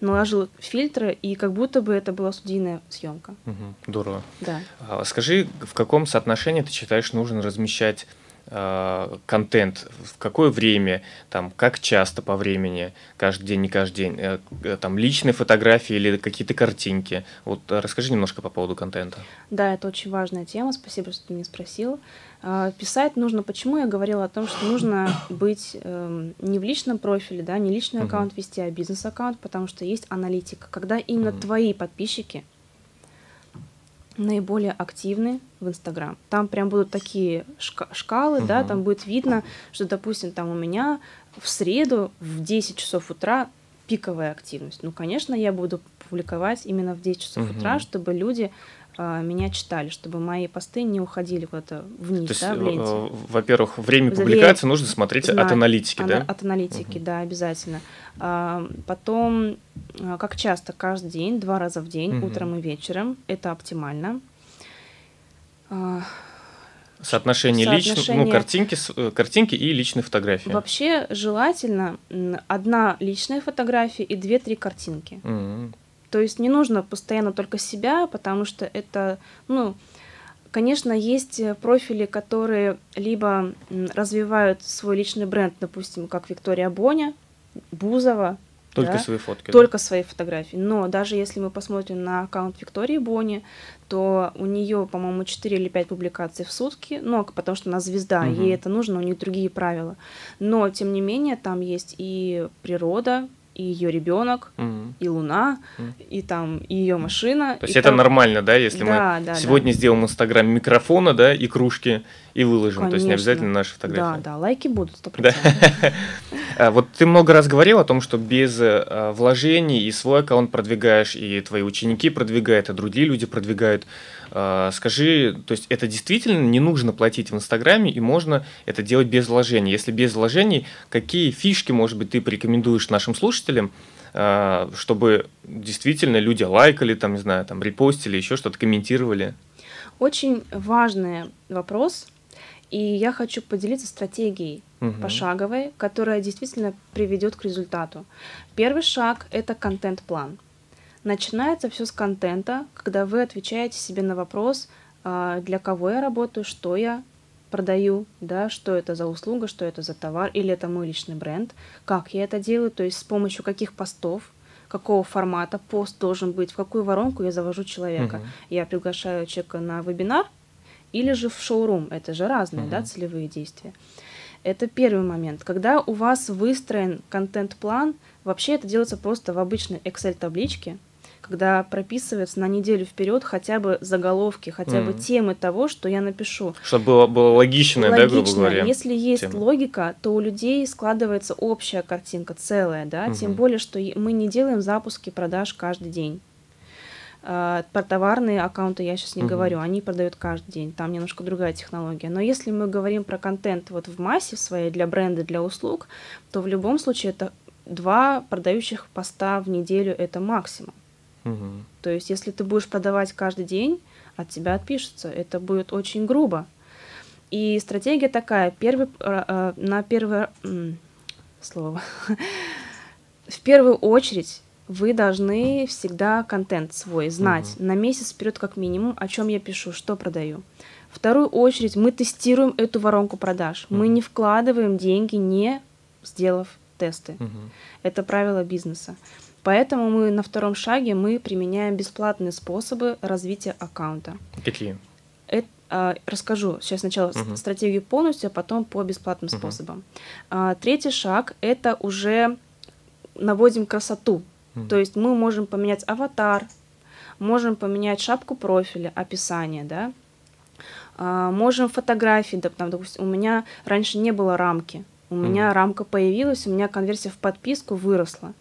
[0.02, 3.36] наложил фильтры, и как будто бы это была студийная съемка.
[3.46, 4.22] Угу, здорово.
[4.42, 4.62] Да.
[4.88, 8.08] А, скажи, в каком соотношении ты считаешь нужно размещать
[8.52, 14.40] контент, в какое время, там, как часто по времени, каждый день, не каждый день, э,
[14.64, 17.24] э там, личные фотографии или какие-то картинки.
[17.46, 19.20] Вот э, расскажи немножко по поводу контента.
[19.50, 22.00] Да, это очень важная тема, спасибо, что ты меня спросил.
[22.44, 26.98] Э, писать нужно, почему я говорила о том, что нужно быть э, не в личном
[26.98, 31.74] профиле, да, не личный аккаунт вести, а бизнес-аккаунт, потому что есть аналитика, когда именно твои
[31.74, 32.44] подписчики
[34.18, 36.18] наиболее активны в Инстаграм.
[36.30, 41.00] Там прям будут такие шкалы, uh да, там будет видно, что, допустим, там у меня
[41.38, 43.50] в среду в 10 часов утра
[43.88, 44.84] пиковая активность.
[44.84, 48.52] Ну, конечно, я буду публиковать именно в 10 часов uh утра, чтобы люди
[49.22, 52.84] меня читали, чтобы мои посты не уходили куда-то вниз, То есть, да, в ленте.
[52.84, 56.26] Э, во-первых, время публикации нужно смотреть знать, от аналитики, да?
[56.28, 57.06] От аналитики, угу.
[57.06, 57.82] да, обязательно.
[58.20, 59.58] А, потом,
[60.00, 62.28] а, как часто, каждый день, два раза в день, угу.
[62.28, 64.20] утром и вечером, это оптимально.
[67.02, 67.76] Соотношение, Соотношение...
[67.78, 70.52] личных, ну, картинки, э, картинки и личные фотографии.
[70.52, 71.98] Вообще желательно
[72.48, 75.20] одна личная фотография и две-три картинки.
[75.24, 75.74] Угу.
[76.12, 79.76] То есть не нужно постоянно только себя, потому что это, ну,
[80.52, 87.14] конечно, есть профили, которые либо развивают свой личный бренд, допустим, как Виктория Боня,
[87.72, 88.38] Бузова,
[88.74, 89.00] только да?
[89.00, 89.52] свои фотки.
[89.52, 89.78] Только да?
[89.80, 90.56] свои фотографии.
[90.56, 93.44] Но даже если мы посмотрим на аккаунт Виктории Бони,
[93.90, 98.22] то у нее, по-моему, 4 или 5 публикаций в сутки, ну, потому что она звезда,
[98.22, 98.42] угу.
[98.42, 99.98] ей это нужно, у нее другие правила.
[100.40, 104.94] Но, тем не менее, там есть и природа, и ее ребенок, угу.
[105.00, 105.88] и Луна, угу.
[106.10, 107.58] и там и ее машина.
[107.60, 107.98] То есть это там...
[107.98, 109.78] нормально, да, если да, мы да, сегодня да.
[109.78, 112.84] сделаем Инстаграм микрофона, да, и кружки, и выложим.
[112.84, 112.90] Конечно.
[112.90, 114.22] То есть не обязательно наши фотографии.
[114.24, 115.44] Да, да, лайки будут, сто процентов.
[116.58, 120.52] А, вот ты много раз говорил о том, что без э, вложений и свой аккаунт
[120.52, 123.88] продвигаешь, и твои ученики продвигают, и другие люди продвигают.
[124.34, 129.08] А, скажи, то есть это действительно не нужно платить в Инстаграме, и можно это делать
[129.08, 129.72] без вложений.
[129.72, 133.72] Если без вложений, какие фишки, может быть, ты порекомендуешь нашим слушателям,
[134.14, 139.34] а, чтобы действительно люди лайкали, там, не знаю, там, репостили, еще что-то комментировали?
[140.00, 142.08] Очень важный вопрос,
[142.72, 144.94] и я хочу поделиться стратегией угу.
[145.02, 148.06] пошаговой, которая действительно приведет к результату.
[148.56, 150.40] Первый шаг– это контент-план–
[151.04, 154.68] Начинается все с контента, когда вы отвечаете себе на вопрос,
[155.04, 157.04] а, для кого я работаю, что я
[157.50, 161.54] продаю, да, что это за услуга, что это за товар, или это мой личный бренд,
[161.86, 164.32] как я это делаю, то есть с помощью каких постов,
[164.68, 168.18] какого формата пост должен быть, в какую воронку я завожу человека.
[168.18, 168.46] Uh-huh.
[168.50, 170.28] Я приглашаю человека на вебинар
[170.94, 172.70] или же в шоурум, это же разные, uh-huh.
[172.70, 173.74] да, целевые действия.
[174.44, 175.44] Это первый момент.
[175.44, 180.78] Когда у вас выстроен контент-план, вообще это делается просто в обычной Excel-табличке,
[181.22, 184.86] когда прописывается на неделю вперед хотя бы заголовки, хотя mm.
[184.86, 186.56] бы темы того, что я напишу.
[186.64, 188.10] Чтобы было, было логичное, Логично.
[188.10, 188.64] да, грубо говоря.
[188.66, 189.38] Если есть тема.
[189.38, 193.16] логика, то у людей складывается общая картинка, целая, да, mm-hmm.
[193.16, 196.20] тем более, что мы не делаем запуски продаж каждый день.
[197.24, 199.28] Uh, про товарные аккаунты я сейчас не uh-huh.
[199.28, 202.10] говорю, они продают каждый день, там немножко другая технология.
[202.10, 205.88] Но если мы говорим про контент вот в массе своей для бренда, для услуг,
[206.32, 207.32] то в любом случае это
[207.68, 210.74] два продающих поста в неделю это максимум.
[211.24, 211.46] Угу.
[211.82, 213.80] То есть, если ты будешь продавать каждый день,
[214.16, 215.10] от тебя отпишутся.
[215.10, 216.46] Это будет очень грубо.
[217.30, 220.32] И стратегия такая: первый, э, э, на первое
[221.42, 221.82] слово.
[223.28, 227.66] В первую очередь вы должны всегда контент свой знать угу.
[227.66, 230.44] на месяц вперед как минимум, о чем я пишу, что продаю.
[230.90, 233.66] Вторую очередь мы тестируем эту воронку продаж.
[233.70, 233.80] Угу.
[233.80, 235.62] Мы не вкладываем деньги, не
[236.04, 237.14] сделав тесты.
[237.20, 237.40] Угу.
[237.84, 238.96] Это правило бизнеса.
[239.44, 244.18] Поэтому мы на втором шаге мы применяем бесплатные способы развития аккаунта.
[244.46, 244.78] Какие?
[245.28, 247.36] Это, а, расскажу сейчас сначала угу.
[247.36, 249.38] стратегию полностью, а потом по бесплатным угу.
[249.38, 249.84] способам.
[250.30, 252.38] А, третий шаг это уже
[253.16, 254.22] наводим красоту.
[254.56, 254.68] Угу.
[254.68, 256.48] То есть мы можем поменять аватар,
[257.18, 259.92] можем поменять шапку профиля, описание, да.
[260.98, 265.24] А, можем фотографии, да, там, допустим, у меня раньше не было рамки, у угу.
[265.24, 268.34] меня рамка появилась, у меня конверсия в подписку выросла.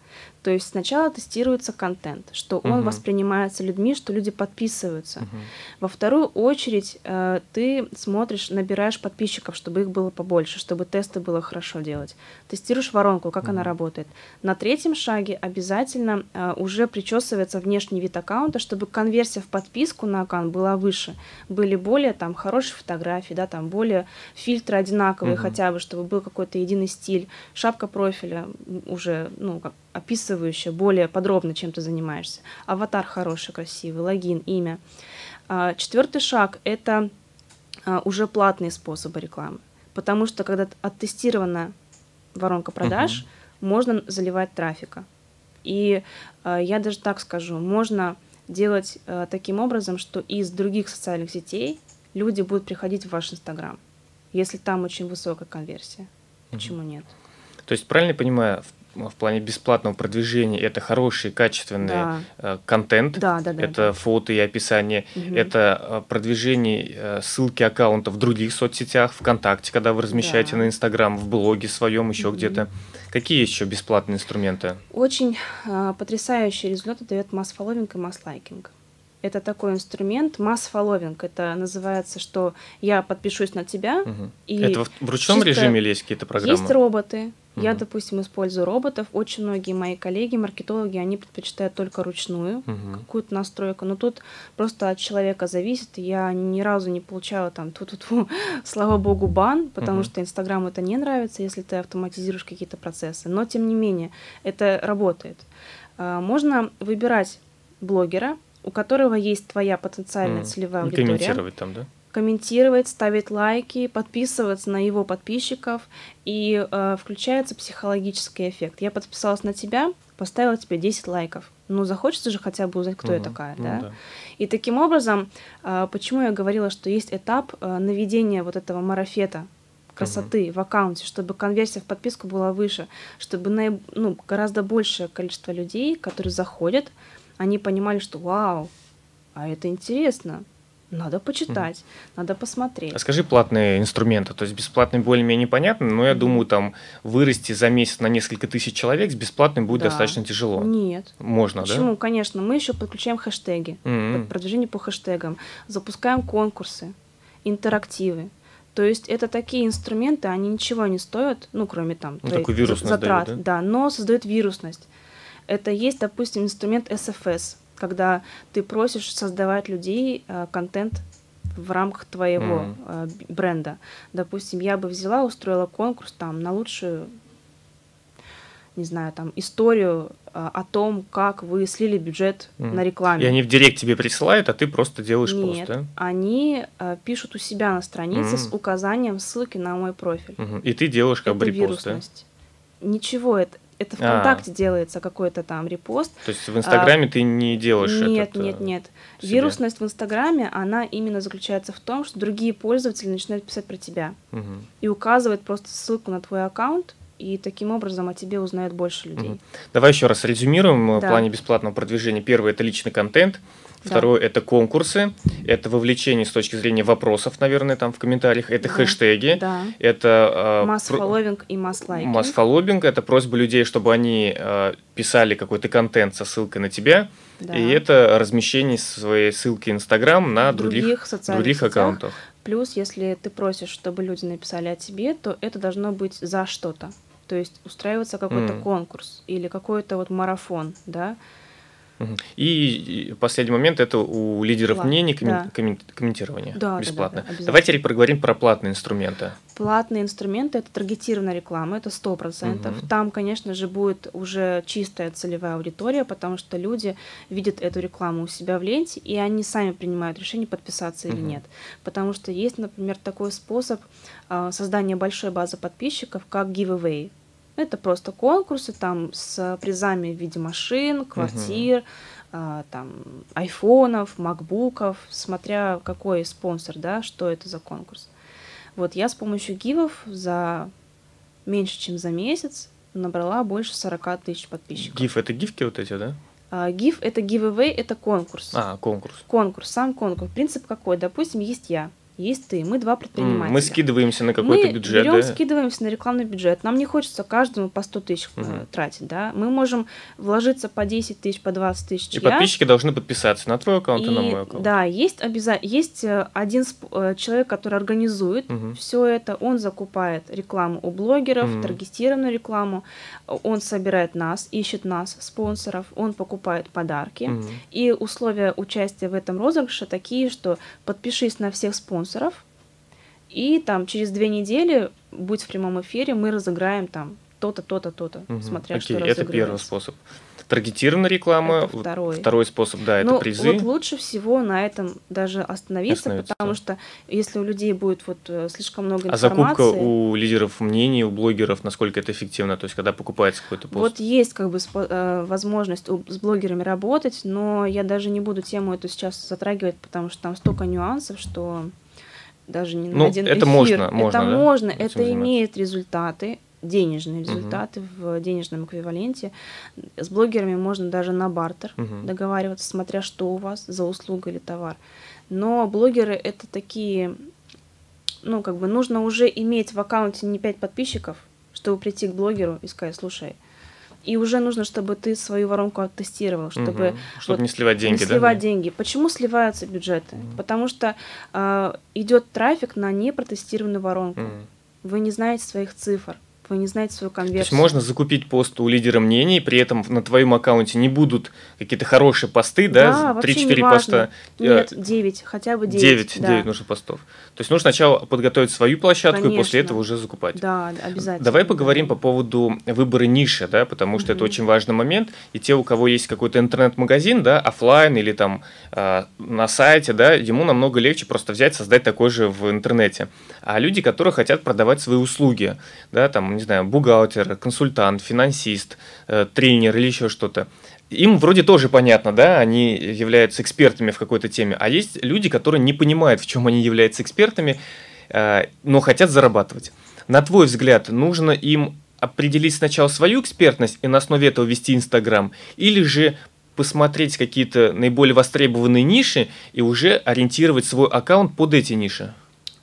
[0.42, 2.82] То есть сначала тестируется контент, что он угу.
[2.82, 5.20] воспринимается людьми, что люди подписываются.
[5.20, 5.36] Угу.
[5.80, 11.42] Во вторую очередь э, ты смотришь, набираешь подписчиков, чтобы их было побольше, чтобы тесты было
[11.42, 12.16] хорошо делать.
[12.48, 13.50] Тестируешь воронку, как угу.
[13.50, 14.06] она работает.
[14.42, 20.22] На третьем шаге обязательно э, уже причесывается внешний вид аккаунта, чтобы конверсия в подписку на
[20.22, 21.16] аккаунт была выше,
[21.50, 25.42] были более там хорошие фотографии, да, там более фильтры одинаковые угу.
[25.42, 28.48] хотя бы, чтобы был какой-то единый стиль, шапка профиля
[28.86, 32.40] уже, ну, как описывающая более подробно, чем ты занимаешься.
[32.66, 34.78] Аватар хороший, красивый, логин, имя.
[35.48, 37.10] А, четвертый шаг– это
[37.84, 39.58] а, уже платные способы рекламы.
[39.94, 41.72] Потому что когда оттестирована
[42.34, 43.66] воронка продаж, uh-huh.
[43.66, 45.04] можно заливать трафика.
[45.64, 46.02] И
[46.44, 48.98] а, я даже так скажу, можно делать
[49.30, 51.78] таким образом, что из других социальных сетей
[52.14, 53.78] люди будут приходить в ваш Инстаграм,
[54.32, 56.08] если там очень высокая конверсия.
[56.50, 56.86] Почему uh-huh.
[56.86, 57.04] нет?
[57.66, 62.20] То есть, правильно я понимаю, в плане бесплатного продвижения это хороший, качественный да.
[62.38, 63.92] Э, контент, да, да, да, это да.
[63.92, 65.34] фото и описание, угу.
[65.34, 70.58] это э, продвижение э, ссылки аккаунтов в других соцсетях, ВКонтакте, когда вы размещаете да.
[70.58, 72.36] на Инстаграм, в блоге своем, еще угу.
[72.36, 72.68] где-то.
[73.10, 74.76] Какие еще бесплатные инструменты?
[74.92, 75.36] Очень
[75.66, 78.70] э, потрясающие результаты дает масс-фолловинг и масс-лайкинг.
[79.22, 81.22] Это такой инструмент, масс-фолловинг.
[81.24, 84.02] Это называется, что я подпишусь на тебя.
[84.02, 84.30] Угу.
[84.46, 86.58] И это в, в ручном режиме или есть какие-то программы?
[86.58, 87.64] Есть роботы, Угу.
[87.64, 89.08] Я, допустим, использую роботов.
[89.12, 92.98] Очень многие мои коллеги, маркетологи, они предпочитают только ручную угу.
[92.98, 93.84] какую-то настройку.
[93.84, 94.22] Но тут
[94.56, 95.88] просто от человека зависит.
[95.96, 98.28] Я ни разу не получала там ту ту ту
[98.64, 100.04] слава богу, бан, потому угу.
[100.04, 103.28] что Инстаграм это не нравится, если ты автоматизируешь какие-то процессы.
[103.28, 104.10] Но, тем не менее,
[104.44, 105.38] это работает.
[105.98, 107.40] А, можно выбирать
[107.80, 111.06] блогера, у которого есть твоя потенциальная целевая аудитория.
[111.06, 111.86] Комментировать там, да?
[112.12, 115.82] Комментировать, ставить лайки, подписываться на его подписчиков,
[116.24, 118.80] и э, включается психологический эффект.
[118.80, 121.50] Я подписалась на тебя, поставила тебе 10 лайков.
[121.68, 123.14] Ну, захочется же хотя бы узнать, кто угу.
[123.14, 123.80] я такая, ну, да?
[123.80, 123.92] да?
[124.38, 125.30] И таким образом,
[125.62, 129.46] э, почему я говорила, что есть этап э, наведения вот этого марафета
[129.94, 130.52] красоты угу.
[130.54, 135.94] в аккаунте, чтобы конверсия в подписку была выше, чтобы на, ну, гораздо большее количество людей,
[135.94, 136.90] которые заходят,
[137.36, 138.68] они понимали, что вау,
[139.34, 140.42] а это интересно,
[140.90, 142.10] надо почитать, mm.
[142.16, 142.92] надо посмотреть.
[142.92, 146.16] А скажи платные инструменты, то есть бесплатный более-менее понятно, но я mm.
[146.16, 149.88] думаю, там вырасти за месяц на несколько тысяч человек с бесплатным будет да.
[149.88, 150.62] достаточно тяжело.
[150.62, 151.14] Нет.
[151.18, 151.76] Можно, Почему?
[151.76, 151.82] да?
[151.82, 151.96] Почему?
[151.96, 152.42] Конечно.
[152.42, 154.26] Мы еще подключаем хэштеги, mm-hmm.
[154.26, 155.36] продвижение по хэштегам,
[155.68, 156.92] запускаем конкурсы,
[157.44, 158.30] интерактивы.
[158.74, 162.88] То есть это такие инструменты, они ничего не стоят, ну, кроме там ну, такую вирусность
[162.88, 163.56] затрат, дают, да?
[163.56, 164.86] да, но создают вирусность.
[165.46, 171.00] Это есть, допустим, инструмент SFS– когда ты просишь создавать людей э, контент
[171.56, 173.08] в рамках твоего mm.
[173.28, 173.78] э, бренда.
[174.12, 177.08] Допустим, я бы взяла, устроила конкурс там на лучшую,
[178.76, 182.72] не знаю, там историю э, о том, как вы слили бюджет mm.
[182.72, 183.24] на рекламе.
[183.24, 185.84] И они в директ тебе присылают, а ты просто делаешь Нет, пост, да?
[185.96, 188.38] они э, пишут у себя на странице mm.
[188.38, 190.34] с указанием ссылки на мой профиль.
[190.34, 190.62] Mm-hmm.
[190.62, 192.26] И ты делаешь как это бы репост, вирусность.
[192.80, 192.88] да?
[192.88, 194.54] Ничего, это, это ВКонтакте а.
[194.54, 196.12] делается какой-то там репост.
[196.26, 198.90] То есть в Инстаграме а, ты не делаешь Нет, этот, нет, нет.
[199.20, 199.36] Себе.
[199.36, 204.14] Вирусность в Инстаграме, она именно заключается в том, что другие пользователи начинают писать про тебя
[204.32, 204.44] угу.
[204.82, 209.30] и указывают просто ссылку на твой аккаунт, и таким образом о тебе узнают больше людей.
[209.32, 209.38] Угу.
[209.74, 211.06] Давай еще раз резюмируем э, да.
[211.06, 212.22] в плане бесплатного продвижения.
[212.22, 213.40] Первое– это личный контент.
[213.82, 214.26] Второе да.
[214.26, 215.12] это конкурсы,
[215.46, 218.74] это вовлечение с точки зрения вопросов, наверное, там в комментариях, это да.
[218.74, 219.62] хэштеги, да.
[219.78, 222.14] это масс-фолловинг и масс-лайкинг.
[222.14, 227.08] Масс-фолловинг это просьба людей, чтобы они э, писали какой-то контент со ссылкой на тебя,
[227.40, 227.56] да.
[227.56, 232.12] и это размещение своей ссылки Инстаграм на других, других, социальных других аккаунтах.
[232.44, 236.90] Плюс, если ты просишь, чтобы люди написали о тебе, то это должно быть за что-то.
[237.28, 238.62] То есть устраивается какой-то mm.
[238.62, 241.16] конкурс или какой-то вот марафон, да,
[242.36, 245.92] и последний момент это у лидеров Плат, мнений коммен- да.
[245.94, 247.22] комментирование да, бесплатно.
[247.22, 249.32] Да, да, да, Давайте теперь поговорим про платные инструменты.
[249.54, 252.78] Платные инструменты это таргетированная реклама, это сто процентов.
[252.78, 252.86] Угу.
[252.86, 256.96] Там, конечно же, будет уже чистая целевая аудитория, потому что люди
[257.28, 261.16] видят эту рекламу у себя в ленте, и они сами принимают решение подписаться угу.
[261.16, 261.44] или нет.
[261.84, 263.80] Потому что есть, например, такой способ
[264.30, 267.10] э, создания большой базы подписчиков, как giveaway.
[267.60, 271.84] Это просто конкурсы там с призами в виде машин, квартир,
[272.32, 272.64] угу.
[272.70, 272.92] там
[273.34, 278.08] айфонов, макбуков, смотря какой спонсор, да, что это за конкурс.
[278.76, 280.70] Вот я с помощью гивов за
[281.46, 284.98] меньше, чем за месяц набрала больше 40 тысяч подписчиков.
[284.98, 286.14] Гиф это гифки вот эти, да?
[286.50, 288.50] А, GIF это giveaway, это конкурс.
[288.54, 289.14] А, конкурс.
[289.26, 290.30] Конкурс, сам конкурс.
[290.32, 290.96] Принцип какой?
[290.96, 291.90] Допустим, есть я.
[292.20, 293.52] Есть ты, мы два предпринимателя.
[293.52, 295.22] Мы скидываемся на какой-то мы бюджет, берем, да?
[295.22, 296.62] скидываемся на рекламный бюджет.
[296.62, 298.44] Нам не хочется каждому по 100 тысяч угу.
[298.70, 299.32] тратить, да.
[299.34, 299.86] Мы можем
[300.18, 302.14] вложиться по 10 тысяч, по 20 тысяч.
[302.14, 304.62] И подписчики должны подписаться на твой аккаунт и, и на мой аккаунт.
[304.62, 308.74] Да, есть обязательно, есть э, один э, человек, который организует угу.
[308.74, 311.62] все это, он закупает рекламу у блогеров, угу.
[311.62, 312.84] таргетированную рекламу,
[313.26, 317.24] он собирает нас, ищет нас, спонсоров, он покупает подарки.
[317.24, 317.44] Угу.
[317.70, 322.09] И условия участия в этом розыгрыше такие, что подпишись на всех спонсоров,
[323.30, 328.24] и там через две недели, будь в прямом эфире, мы разыграем там то-то, то-то, то-то,
[328.28, 328.42] угу.
[328.42, 329.94] смотря Окей, что это первый способ.
[330.48, 332.16] Таргетированная реклама, это второй.
[332.16, 333.52] второй способ, да, это ну, призы.
[333.52, 336.56] Вот лучше всего на этом даже остановиться, остановиться потому да.
[336.56, 339.26] что если у людей будет вот э, слишком много информации...
[339.26, 342.56] А закупка у лидеров мнений, у блогеров, насколько это эффективно?
[342.56, 343.80] То есть, когда покупается какой-то пост?
[343.80, 348.74] Вот есть как бы э, возможность с блогерами работать, но я даже не буду тему
[348.74, 351.70] эту сейчас затрагивать, потому что там столько нюансов, что
[352.50, 353.46] даже не на ну, один это эфир.
[353.46, 354.36] можно, можно, это да?
[354.36, 357.88] можно, это имеет результаты, денежные результаты угу.
[357.98, 359.32] в денежном эквиваленте.
[359.96, 362.04] С блогерами можно даже на бартер угу.
[362.04, 364.76] договариваться, смотря что у вас за услуга или товар.
[365.28, 367.14] Но блогеры это такие,
[368.22, 371.16] ну, как бы нужно уже иметь в аккаунте не 5 подписчиков,
[371.52, 373.36] чтобы прийти к блогеру и сказать, слушай,
[374.04, 376.98] и уже нужно, чтобы ты свою воронку оттестировал, чтобы, угу.
[377.20, 378.00] чтобы вот, не сливать деньги.
[378.00, 378.40] Не сливать да?
[378.40, 378.70] деньги.
[378.70, 380.16] Почему сливаются бюджеты?
[380.16, 380.36] Угу.
[380.36, 380.94] Потому что
[381.32, 384.20] э, идет трафик на непротестированную воронку.
[384.20, 384.30] Угу.
[384.84, 386.16] Вы не знаете своих цифр
[386.50, 387.44] вы не знаете свою конверсию.
[387.44, 391.30] То есть можно закупить пост у лидера мнений, при этом на твоем аккаунте не будут
[391.58, 393.14] какие-то хорошие посты, да?
[393.14, 394.10] Да, 3-4 поста.
[394.38, 395.80] Нет, 9, хотя бы 9.
[395.80, 396.28] 9, да.
[396.28, 397.00] 9 нужно постов.
[397.34, 399.40] То есть нужно сначала подготовить свою площадку Конечно.
[399.40, 400.36] и после этого уже закупать.
[400.36, 401.24] Да, обязательно.
[401.24, 404.16] Давай поговорим по поводу выбора ниши, да, потому что mm-hmm.
[404.16, 405.10] это очень важный момент.
[405.32, 410.14] И те, у кого есть какой-то интернет-магазин, да, офлайн или там э, на сайте, да,
[410.14, 413.06] ему намного легче просто взять, создать такой же в интернете.
[413.40, 415.56] А люди, которые хотят продавать свои услуги,
[415.92, 420.48] да, там, не знаю, бухгалтер, консультант, финансист, э, тренер или еще что-то.
[420.88, 425.60] Им вроде тоже понятно, да, они являются экспертами в какой-то теме, а есть люди, которые
[425.60, 427.60] не понимают, в чем они являются экспертами,
[428.08, 429.72] э, но хотят зарабатывать.
[430.08, 435.32] На твой взгляд, нужно им определить сначала свою экспертность и на основе этого вести Инстаграм,
[435.58, 436.16] или же
[436.56, 442.14] посмотреть какие-то наиболее востребованные ниши и уже ориентировать свой аккаунт под эти ниши?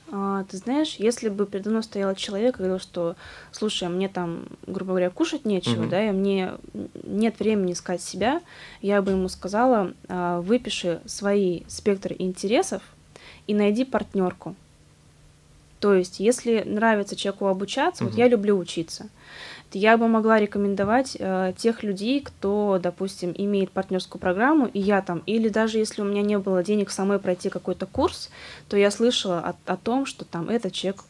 [0.09, 3.15] А, ты знаешь, если бы передо мной стоял человек и говорил, что,
[3.51, 5.89] слушай, а мне там, грубо говоря, кушать нечего, угу.
[5.89, 6.53] да, и мне
[7.03, 8.41] нет времени искать себя,
[8.81, 12.81] я бы ему сказала, а, выпиши свои спектры интересов
[13.47, 14.55] и найди партнерку.
[15.79, 18.11] То есть, если нравится человеку обучаться, угу.
[18.11, 19.09] вот я люблю учиться,
[19.73, 25.23] я бы могла рекомендовать э, тех людей, кто, допустим, имеет партнерскую программу, и я там,
[25.25, 28.29] или даже если у меня не было денег самой пройти какой-то курс,
[28.69, 31.03] то я слышала о, о том, что там этот человек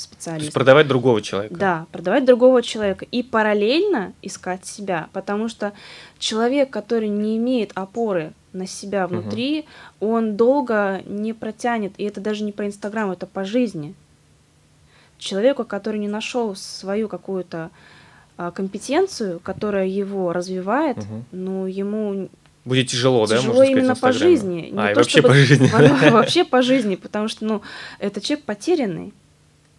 [0.00, 0.40] специалист.
[0.40, 1.54] То есть продавать другого человека.
[1.54, 5.72] Да, продавать другого человека и параллельно искать себя, потому что
[6.18, 9.66] человек, который не имеет опоры на себя внутри,
[10.00, 10.12] угу.
[10.12, 13.94] он долго не протянет, и это даже не про Инстаграм, это по жизни
[15.20, 17.70] человеку, который не нашел свою какую-то
[18.36, 21.24] а, компетенцию, которая его развивает, угу.
[21.32, 22.28] ну, ему
[22.64, 23.48] Будет тяжело, тяжело да?
[23.48, 24.68] Можно именно по жизни.
[24.70, 25.66] Не а, то, вообще по жизни.
[26.10, 27.62] Вообще по жизни, потому что, ну,
[27.98, 29.14] это человек потерянный.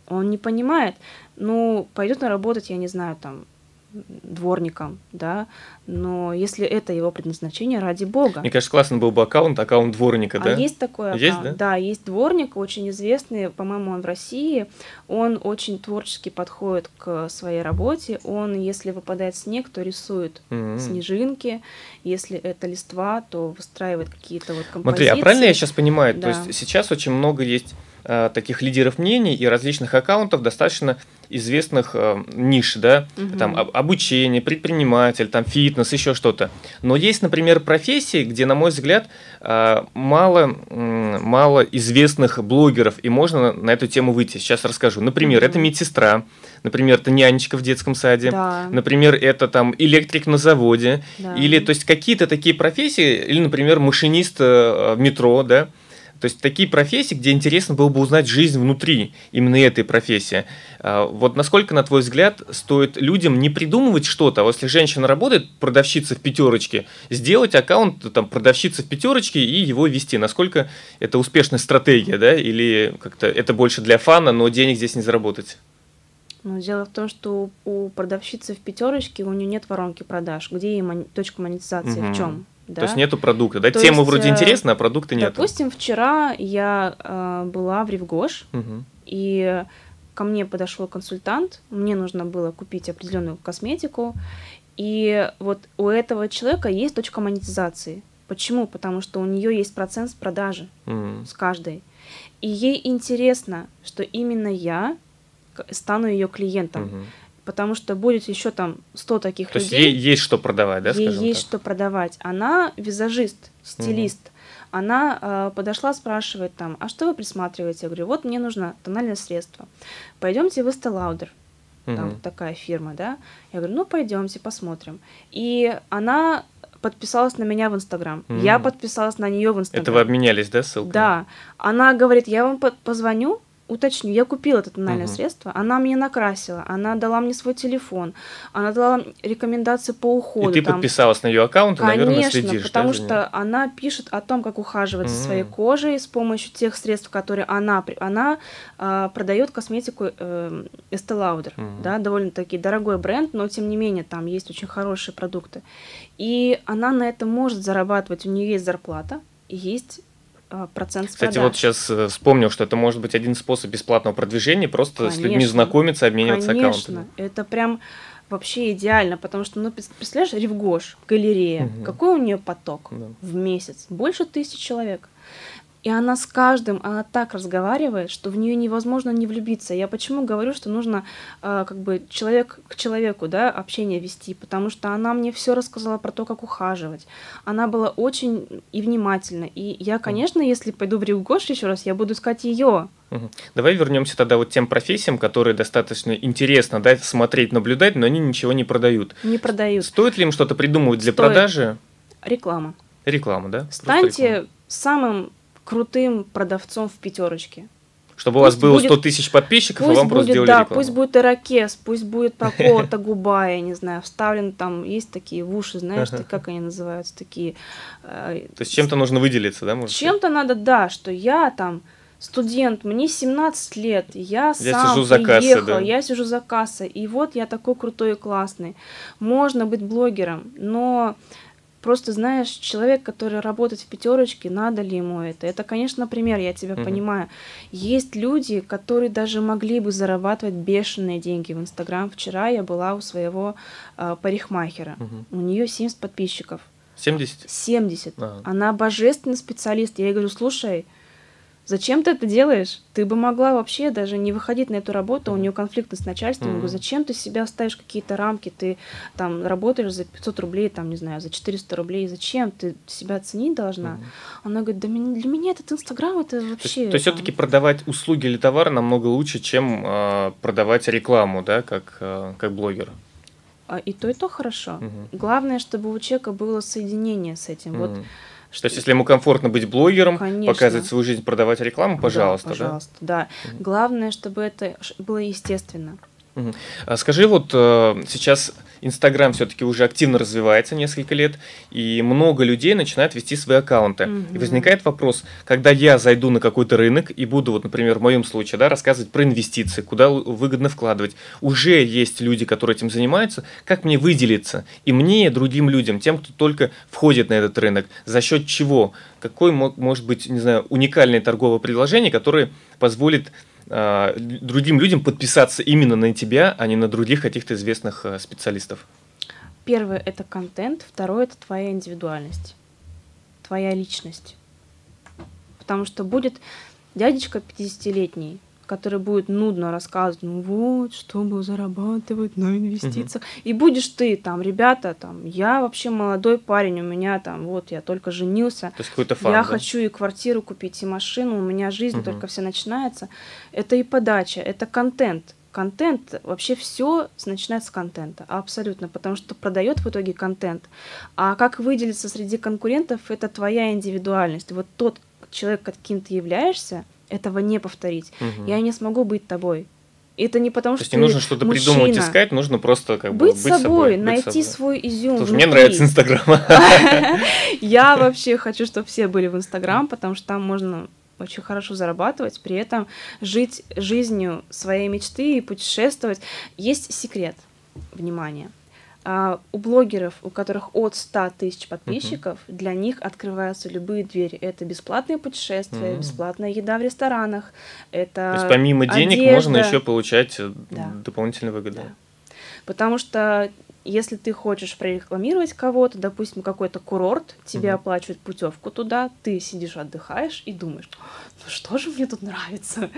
[0.08, 0.95] Он не понимает.
[1.36, 3.45] Ну, пойдет на работать, я не знаю, там,
[3.93, 5.47] дворником, да,
[5.86, 8.39] но если это его предназначение, ради бога.
[8.39, 10.54] Мне кажется, классно был бы аккаунт, аккаунт дворника, а да?
[10.56, 11.54] есть такой аккаунт, есть, да?
[11.54, 14.67] да, есть дворник, очень известный, по-моему, он в России,
[15.08, 20.80] он очень творчески подходит к своей работе, он, если выпадает снег, то рисует mm-hmm.
[20.80, 21.62] снежинки,
[22.04, 25.06] если это листва, то выстраивает какие-то вот композиции.
[25.06, 26.21] Смотри, а правильно я сейчас понимаю, да.
[26.21, 30.98] то есть сейчас очень много есть таких лидеров мнений и различных аккаунтов, достаточно
[31.32, 33.38] известных э, ниш, да, угу.
[33.38, 36.52] там обучение, предприниматель, там фитнес, еще что-то.
[36.82, 39.08] Но есть, например, профессии, где, на мой взгляд,
[39.40, 44.38] э, мало, э, мало известных блогеров, и можно на эту тему выйти.
[44.38, 45.02] Сейчас расскажу.
[45.02, 45.46] Например, угу.
[45.46, 46.26] это медсестра,
[46.64, 48.68] например, это нянечка в детском саде, да.
[48.70, 51.36] например, это там электрик на заводе, да.
[51.36, 55.70] или то есть какие-то такие профессии, или, например, машинист э, в метро, да,
[56.22, 60.46] то есть такие профессии, где интересно было бы узнать жизнь внутри именно этой профессии.
[60.80, 65.50] А, вот насколько, на твой взгляд, стоит людям не придумывать что-то, а если женщина работает,
[65.60, 70.19] продавщица в пятерочке, сделать аккаунт там, продавщицы в пятерочке и его вести?
[70.19, 70.69] Насколько
[71.00, 75.58] это успешная стратегия, да, или как-то это больше для фана, но денег здесь не заработать?
[76.44, 80.52] Но дело в том, что у продавщицы в пятерочке у нее нет воронки продаж.
[80.52, 81.06] Где ей мон...
[81.15, 82.13] точка монетизации, угу.
[82.13, 82.46] в чем?
[82.72, 82.82] Да?
[82.82, 83.69] То есть нету продукта, да?
[83.69, 85.34] То Тема есть, вроде э, интересна, а продукта нет.
[85.34, 88.84] Допустим, вчера я э, была в Ревгош, угу.
[89.06, 89.63] и
[90.13, 94.15] ко мне подошел консультант, мне нужно было купить определенную косметику,
[94.78, 98.04] и вот у этого человека есть точка монетизации.
[98.28, 98.67] Почему?
[98.67, 101.84] Потому что у нее есть процент с продажи mm с каждой.
[102.40, 104.98] И ей интересно, что именно я
[105.69, 106.84] стану ее клиентом.
[106.84, 107.06] mm
[107.46, 109.69] Потому что будет еще там 100 таких То людей.
[109.69, 110.92] То есть ей есть что продавать, да?
[110.92, 111.50] Ей есть так?
[111.50, 112.17] что продавать.
[112.19, 114.19] Она визажист, стилист.
[114.25, 114.29] mm
[114.71, 117.79] Она э, подошла, спрашивает там, а что вы присматриваете?
[117.83, 119.67] Я говорю, вот мне нужно тональное средство.
[120.19, 121.29] Пойдемте в Estee Lauder
[121.85, 122.15] там угу.
[122.21, 123.17] такая фирма, да.
[123.54, 125.00] Я говорю, ну пойдемте посмотрим.
[125.31, 126.46] И она
[126.81, 128.23] подписалась на меня в Инстаграм.
[128.27, 128.42] Mm.
[128.42, 129.83] Я подписалась на нее в Инстаграм.
[129.83, 130.92] Это вы обменялись, да, ссылкой?
[130.92, 131.25] Да.
[131.58, 133.42] Она говорит, я вам позвоню,
[133.72, 135.13] уточню, я купила это тональное угу.
[135.13, 138.13] средство, она мне накрасила, она дала мне свой телефон,
[138.54, 140.50] она дала рекомендации по уходу.
[140.50, 140.76] И ты там.
[140.76, 144.44] подписалась на ее аккаунт, и, Конечно, наверное, следишь, потому да, что она пишет о том,
[144.44, 145.13] как ухаживать угу.
[145.13, 148.40] за своей кожей с помощью тех средств, которые она, она
[148.78, 151.82] э, продает косметику э, Estee Lauder, угу.
[151.84, 155.62] да, довольно-таки дорогой бренд, но тем не менее там есть очень хорошие продукты.
[156.17, 160.02] И она на этом может зарабатывать, у нее есть зарплата, есть
[160.73, 161.49] процент с Кстати, продаж.
[161.49, 165.19] вот сейчас э, вспомнил, что это может быть один способ бесплатного продвижения, просто Конечно.
[165.19, 167.02] с людьми знакомиться, обмениваться Конечно.
[167.02, 167.08] аккаунтами.
[167.17, 167.79] это прям
[168.29, 171.83] вообще идеально, потому что, ну, представляешь, Ревгош, галерея, угу.
[171.83, 173.08] какой у нее поток да.
[173.21, 173.85] в месяц?
[173.89, 175.10] Больше тысяч человек.
[175.84, 179.73] И она с каждым, она так разговаривает, что в нее невозможно не влюбиться.
[179.73, 181.04] Я почему говорю, что нужно
[181.42, 185.98] э, как бы человек к человеку, да, общение вести, потому что она мне все рассказала
[185.98, 187.08] про то, как ухаживать.
[187.46, 189.46] Она была очень и внимательна.
[189.46, 192.88] И я, конечно, если пойду в Риугош еще раз, я буду искать ее.
[193.56, 198.54] Давай вернемся тогда вот тем профессиям, которые достаточно интересно да, смотреть, наблюдать, но они ничего
[198.54, 199.15] не продают.
[199.23, 199.84] Не продают.
[199.84, 201.27] Стоит ли им что-то придумывать для Стоит.
[201.27, 201.77] продажи?
[202.21, 202.73] Реклама.
[203.04, 203.67] Реклама, да?
[203.71, 205.32] Станьте самым
[205.64, 207.68] крутым продавцом в пятерочке.
[208.22, 210.60] Чтобы пусть у вас было будет, 100 тысяч подписчиков, а вам будет, просто сделали да,
[210.60, 210.80] рекламу.
[210.80, 215.56] пусть будет ирокез, пусть будет какого-то губа, я не знаю, вставлен там, есть такие в
[215.56, 216.24] уши, знаешь, ага.
[216.24, 217.56] как они называются, такие...
[218.04, 219.74] Э, То есть чем-то нужно выделиться, да?
[219.74, 221.82] Может чем-то надо, да, что я там
[222.20, 225.80] студент, мне 17 лет, я, я сам сижу за приехал, кассой, да?
[225.80, 228.76] я сижу за кассой, и вот я такой крутой и классный.
[229.20, 231.16] Можно быть блогером, но
[231.82, 235.48] Просто знаешь, человек, который работает в пятерочке, надо ли ему это?
[235.48, 236.84] Это, конечно, пример, я тебя mm-hmm.
[236.84, 237.29] понимаю.
[237.71, 242.10] Есть люди, которые даже могли бы зарабатывать бешеные деньги в Инстаграм.
[242.10, 243.56] Вчера я была у своего
[243.98, 244.96] э, парикмахера.
[245.00, 245.25] Mm-hmm.
[245.32, 246.62] У нее 70 подписчиков.
[246.98, 247.50] 70?
[247.50, 248.13] 70.
[248.17, 248.42] Ага.
[248.44, 249.98] Она божественный специалист.
[249.98, 250.86] Я ей говорю, слушай,
[251.72, 252.82] Зачем ты это делаешь?
[252.94, 256.50] Ты бы могла вообще даже не выходить на эту работу, у нее конфликтность с начальством.
[256.50, 256.52] Mm-hmm.
[256.52, 258.52] Я говорю, зачем ты себя ставишь какие-то рамки?
[258.58, 258.78] Ты
[259.15, 262.10] там работаешь за 500 рублей, там, не знаю, за 400 рублей.
[262.10, 262.52] Зачем?
[262.52, 263.92] Ты себя оценить должна?
[263.92, 264.42] Mm-hmm.
[264.44, 266.74] Она говорит, да для меня этот Инстаграм, это вообще...
[266.74, 271.62] То есть, то все-таки продавать услуги или товары намного лучше, чем э, продавать рекламу, да,
[271.62, 272.90] как, э, как блогер?
[273.69, 274.72] А, и то, и то хорошо.
[274.72, 275.17] Mm-hmm.
[275.17, 277.76] Главное, чтобы у человека было соединение с этим.
[277.76, 277.78] Mm-hmm.
[277.78, 278.06] Вот
[278.52, 278.63] что...
[278.63, 280.54] То есть, если ему комфортно быть блогером, Конечно.
[280.54, 282.54] показывать свою жизнь, продавать рекламу, пожалуйста, да?
[282.54, 283.27] Пожалуйста, да.
[283.45, 283.54] да.
[283.60, 285.97] Главное, чтобы это было естественно.
[286.35, 286.54] Угу.
[286.95, 291.38] Скажи, вот э, сейчас Инстаграм все-таки уже активно развивается несколько лет,
[291.69, 294.08] и много людей начинают вести свои аккаунты.
[294.08, 294.36] Угу.
[294.36, 298.23] И возникает вопрос, когда я зайду на какой-то рынок и буду, вот, например, в моем
[298.23, 303.84] случае, да, рассказывать про инвестиции, куда выгодно вкладывать, уже есть люди, которые этим занимаются, как
[303.84, 308.21] мне выделиться и мне, и другим людям, тем, кто только входит на этот рынок, за
[308.21, 313.32] счет чего, какое может быть, не знаю, уникальное торговое предложение, которое позволит
[313.74, 318.86] а, другим людям подписаться именно на тебя, а не на других каких-то известных э, специалистов?
[319.63, 322.58] Первое– это контент, второе– это твоя индивидуальность,
[323.44, 324.36] твоя личность.
[325.58, 326.34] Потому что будет
[326.96, 328.40] дядечка 50-летний,
[328.72, 333.22] который будет нудно рассказывать, ну вот, чтобы зарабатывать на инвестициях.
[333.22, 333.42] Угу.
[333.44, 337.82] И будешь ты там, ребята, там, я вообще молодой парень, у меня там, вот, я
[337.82, 338.72] только женился.
[338.78, 339.44] То есть какой-то фан, Я да?
[339.44, 342.06] хочу и квартиру купить, и машину, у меня жизнь угу.
[342.06, 343.10] только все начинается.
[343.52, 345.36] Это и подача, это контент.
[345.52, 350.69] Контент, вообще все начинается с контента, абсолютно, потому что продает в итоге контент.
[351.17, 354.54] А как выделиться среди конкурентов, это твоя индивидуальность.
[354.54, 358.12] Вот тот человек, каким ты являешься, этого не повторить.
[358.20, 358.48] Угу.
[358.48, 359.68] Я не смогу быть тобой.
[360.18, 363.34] Это не потому, То что не нужно что-то придумывать, искать, нужно просто как бы быть,
[363.34, 364.80] быть собой, собой, найти быть собой.
[364.80, 365.18] свой изюм.
[365.18, 366.22] Слушай, мне нравится Инстаграм.
[367.62, 370.88] Я вообще хочу, чтобы все были в Инстаграм, потому что там можно
[371.18, 372.88] очень хорошо зарабатывать, при этом
[373.22, 376.20] жить жизнью своей мечты и путешествовать.
[376.58, 377.36] Есть секрет,
[377.94, 378.52] внимание.
[379.04, 382.56] А у блогеров, у которых от 100 тысяч подписчиков, uh-huh.
[382.56, 384.37] для них открываются любые двери.
[384.37, 385.99] Это бесплатные путешествия, uh-huh.
[385.99, 387.52] бесплатная еда в ресторанах,
[387.91, 389.33] это То есть помимо денег одежда.
[389.33, 390.91] можно еще получать э, да.
[391.04, 391.77] дополнительные выгоды.
[391.77, 392.33] Да.
[392.65, 393.49] Потому что
[393.84, 397.75] если ты хочешь прорекламировать кого-то, допустим, какой-то курорт, тебе угу.
[397.75, 400.90] оплачивают путевку туда, ты сидишь, отдыхаешь и думаешь,
[401.44, 402.90] ну что же мне тут нравится?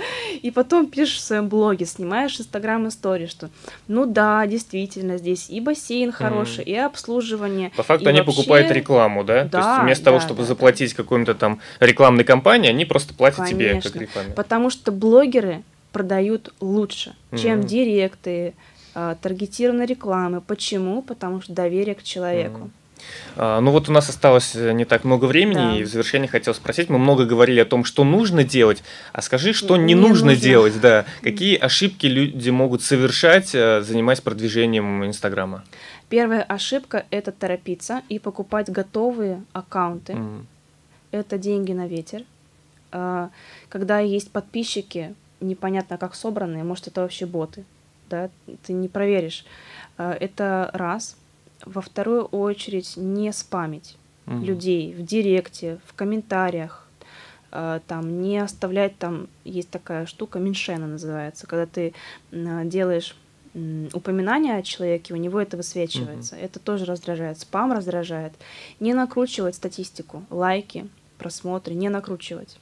[0.42, 3.50] И потом пишешь в своем блоге, снимаешь инстаграм истории, что
[3.88, 6.70] ну да, действительно, здесь и бассейн хороший, mm.
[6.70, 7.72] и обслуживание.
[7.78, 8.36] По факту они вообще...
[8.36, 9.46] покупают рекламу, да?
[9.46, 9.50] да?
[9.50, 11.04] То есть вместо да, того, чтобы да, заплатить да.
[11.04, 14.34] какой-то там рекламной компании, они просто платят Конечно, тебе как рекламе.
[14.34, 15.64] Потому что блогеры
[15.94, 17.38] продают лучше, mm.
[17.38, 18.56] чем директы,
[18.94, 20.42] таргетированной рекламы.
[20.42, 21.02] Почему?
[21.02, 22.60] Потому что доверие к человеку.
[22.60, 22.70] Mm.
[23.36, 25.78] Ну вот у нас осталось э, не так много времени, да.
[25.78, 29.54] и в завершение хотел спросить, мы много говорили о том, что нужно делать, а скажи,
[29.54, 35.06] что не, не нужно, нужно делать, да, какие ошибки люди могут совершать, э, занимаясь продвижением
[35.06, 35.64] Инстаграма?
[36.10, 40.14] Первая ошибка– это торопиться и покупать готовые аккаунты.
[40.14, 40.46] Mm.
[41.12, 42.24] Это деньги на ветер.
[42.92, 43.30] А,
[43.70, 47.66] когда есть подписчики, непонятно как собранные, может это вообще боты
[48.10, 48.30] да,
[48.64, 49.46] ты не проверишь.
[49.98, 51.18] А, это раз.
[51.66, 54.38] Во вторую очередь не спамить угу.
[54.44, 56.88] людей в директе, в комментариях,
[57.52, 61.94] а, там не оставлять там есть такая штука меньшена называется, когда ты
[62.32, 63.16] делаешь
[63.94, 66.36] упоминание о человеке, у него это высвечивается.
[66.36, 66.44] Угу.
[66.44, 67.40] Это тоже раздражает.
[67.40, 68.34] Спам раздражает.
[68.80, 70.88] Не накручивать статистику, лайки,
[71.20, 72.58] просмотры, не накручивать.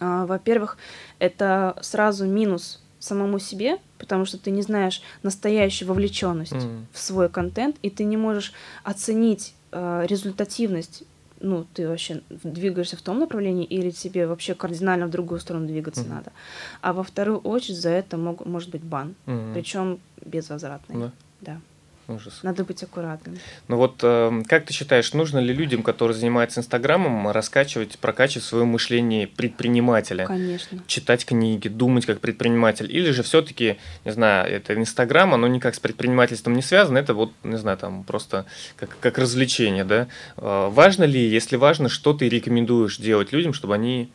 [0.00, 0.76] А, во-первых,
[1.18, 6.84] это сразу минус самому себе, потому что ты не знаешь настоящую вовлеченность mm.
[6.92, 8.52] в свой контент, и ты не можешь
[8.82, 11.04] оценить э, результативность.
[11.40, 16.02] Ну, ты вообще двигаешься в том направлении, или тебе вообще кардинально в другую сторону двигаться
[16.02, 16.08] mm.
[16.08, 16.32] надо.
[16.80, 19.52] А во вторую очередь за это мог, может быть бан, mm.
[19.52, 20.96] причем безвозвратный.
[20.96, 21.10] Yeah.
[21.42, 21.60] Да.
[22.06, 22.40] Ужас.
[22.42, 23.38] Надо быть аккуратным.
[23.68, 28.66] Ну вот, э, как ты считаешь, нужно ли людям, которые занимаются Инстаграмом, раскачивать, прокачивать свое
[28.66, 30.26] мышление предпринимателя?
[30.26, 30.82] Конечно.
[30.86, 32.94] Читать книги, думать как предприниматель?
[32.94, 37.32] Или же все-таки, не знаю, это Инстаграм, оно никак с предпринимательством не связано, это вот,
[37.42, 38.44] не знаю, там просто
[38.76, 40.08] как, как развлечение, да?
[40.36, 44.10] Э, важно ли, если важно, что ты рекомендуешь делать людям, чтобы они,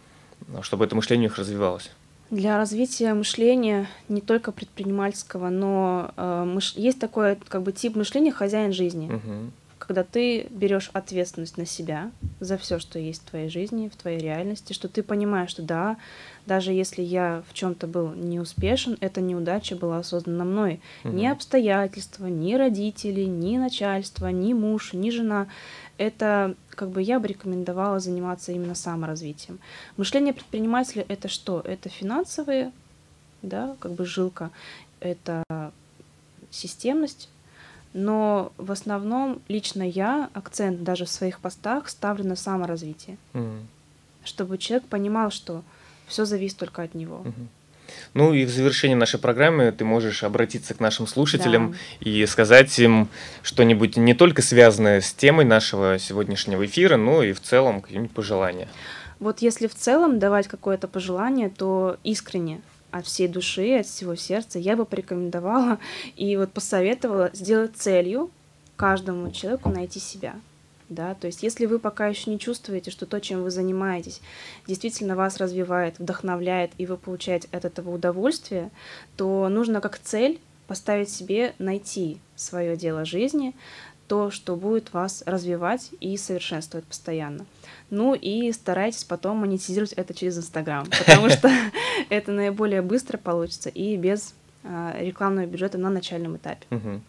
[0.62, 1.90] чтобы это мышление их развивалось?
[2.32, 6.74] Для развития мышления не только предпринимательского, но э, мыш...
[6.76, 9.52] есть такой как бы тип мышления хозяин жизни, угу.
[9.80, 14.20] когда ты берешь ответственность на себя за все, что есть в твоей жизни, в твоей
[14.20, 15.98] реальности, что ты понимаешь, что да,
[16.46, 20.82] даже если я в чем-то был не успешен, эта неудача была создана мной.
[21.04, 21.14] Угу.
[21.14, 25.48] Ни обстоятельства, ни родители, ни начальство, ни муж, ни жена
[26.00, 29.60] это как бы я бы рекомендовала заниматься именно саморазвитием.
[29.98, 31.60] Мышление предпринимателя это что?
[31.60, 32.72] Это финансовые,
[33.42, 34.50] да, как бы жилка,
[35.02, 35.44] это
[36.52, 37.28] системность,
[37.92, 43.66] но в основном лично я акцент даже в своих постах ставлю на саморазвитие, mm.
[44.24, 45.64] чтобы человек понимал, что
[46.08, 47.24] все зависит только от него.
[47.26, 47.48] Mm-hmm.
[48.14, 52.10] Ну и в завершении нашей программы ты можешь обратиться к нашим слушателям да.
[52.10, 53.10] и сказать им
[53.44, 58.68] что-нибудь не только связанное с темой нашего сегодняшнего эфира, но и в целом какие-нибудь пожелания.
[59.20, 62.62] Вот если в целом давать какое-то пожелание, то искренне
[62.92, 65.78] от всей души, от всего сердца я бы порекомендовала
[66.16, 68.32] и вот посоветовала сделать целью
[68.76, 70.36] каждому человеку найти себя
[70.90, 74.22] да, то есть если вы пока еще не чувствуете, что то, чем вы занимаетесь,
[74.68, 78.72] действительно вас развивает, вдохновляет, и вы получаете от этого удовольствие,
[79.16, 83.56] то нужно как цель поставить себе найти свое дело жизни,
[84.08, 87.46] то, что будет вас развивать и совершенствовать постоянно.
[87.92, 91.52] Ну и старайтесь потом монетизировать это через Инстаграм, потому что
[92.10, 94.34] это наиболее быстро получится и без
[94.64, 96.66] рекламного бюджета на начальном этапе.
[96.70, 97.02] Угу.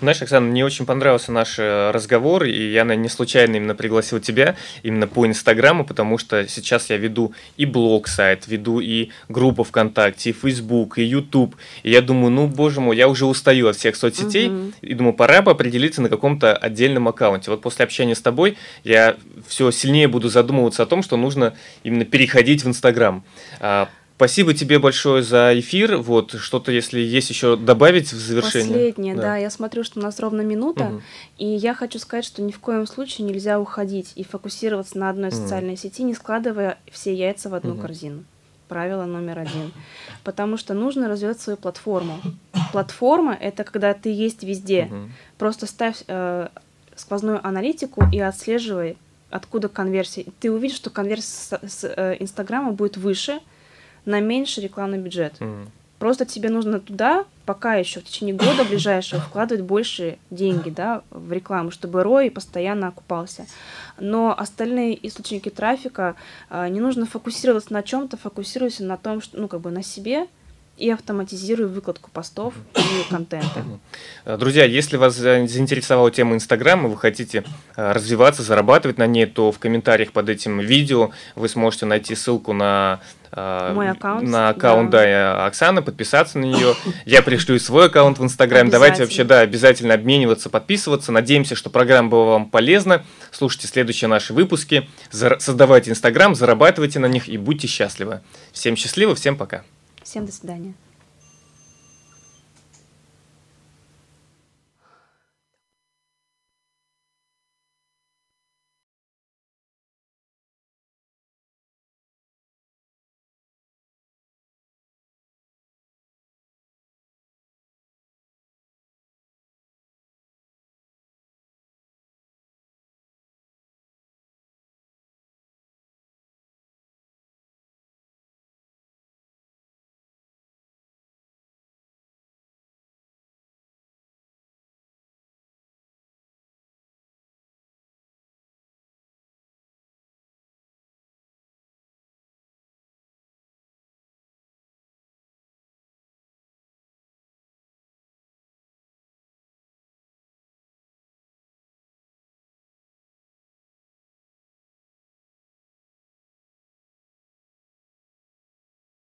[0.00, 4.56] Знаешь, Оксана, мне очень понравился наш э, разговор, и я не случайно именно пригласил тебя
[4.82, 10.32] именно по Инстаграму, потому что сейчас я веду и блог-сайт, веду и группу ВКонтакте, и
[10.32, 11.54] Фейсбук, и Ютуб,
[11.84, 14.72] и я думаю, ну, боже мой, я уже устаю от всех соцсетей, угу.
[14.82, 17.50] и думаю, пора бы определиться на каком-то отдельном аккаунте.
[17.50, 21.54] Вот после общения с тобой я все сильнее буду задумываться о том, что нужно
[21.84, 23.24] именно переходить в Инстаграм
[23.60, 25.98] а, Спасибо тебе большое за эфир.
[25.98, 28.72] Вот что-то, если есть еще добавить в завершение.
[28.72, 29.22] Последнее, да.
[29.22, 29.36] да.
[29.36, 31.02] Я смотрю, что у нас ровно минута, угу.
[31.36, 35.28] и я хочу сказать, что ни в коем случае нельзя уходить и фокусироваться на одной
[35.28, 35.36] угу.
[35.36, 37.82] социальной сети, не складывая все яйца в одну угу.
[37.82, 38.24] корзину.
[38.68, 39.70] Правило номер один.
[40.24, 42.18] Потому что нужно развивать свою платформу.
[42.72, 44.88] Платформа это когда ты есть везде.
[44.90, 45.10] Угу.
[45.36, 46.48] Просто ставь э,
[46.94, 48.96] сквозную аналитику и отслеживай,
[49.28, 50.24] откуда конверсия.
[50.40, 53.40] Ты увидишь, что конверсия с, с э, Инстаграма будет выше
[54.06, 55.34] на меньший рекламный бюджет.
[55.40, 55.68] Mm.
[55.98, 61.32] Просто тебе нужно туда пока еще в течение года ближайшего вкладывать больше деньги да, в
[61.32, 63.46] рекламу, чтобы ROI постоянно окупался.
[63.98, 66.16] Но остальные источники трафика
[66.50, 70.26] а, не нужно фокусироваться на чем-то, фокусируйся на том, что, ну, как бы на себе,
[70.76, 73.64] и автоматизирую выкладку постов и контента.
[74.24, 77.44] Друзья, если вас заинтересовала тема Инстаграма, вы хотите
[77.76, 82.52] э, развиваться, зарабатывать на ней, то в комментариях под этим видео вы сможете найти ссылку
[82.52, 83.00] на
[83.32, 85.02] э, мой аккаунт, на аккаунт да.
[85.02, 86.74] Да, Оксаны, подписаться на нее.
[87.06, 88.70] Я пришлю свой аккаунт в Инстаграме.
[88.70, 91.10] Давайте вообще, да, обязательно обмениваться, подписываться.
[91.10, 93.04] Надеемся, что программа была вам полезна.
[93.30, 94.88] Слушайте следующие наши выпуски.
[95.10, 98.20] Создавайте Инстаграм, зарабатывайте на них и будьте счастливы.
[98.52, 99.62] Всем счастливо, всем пока.
[100.06, 100.74] Всем до свидания.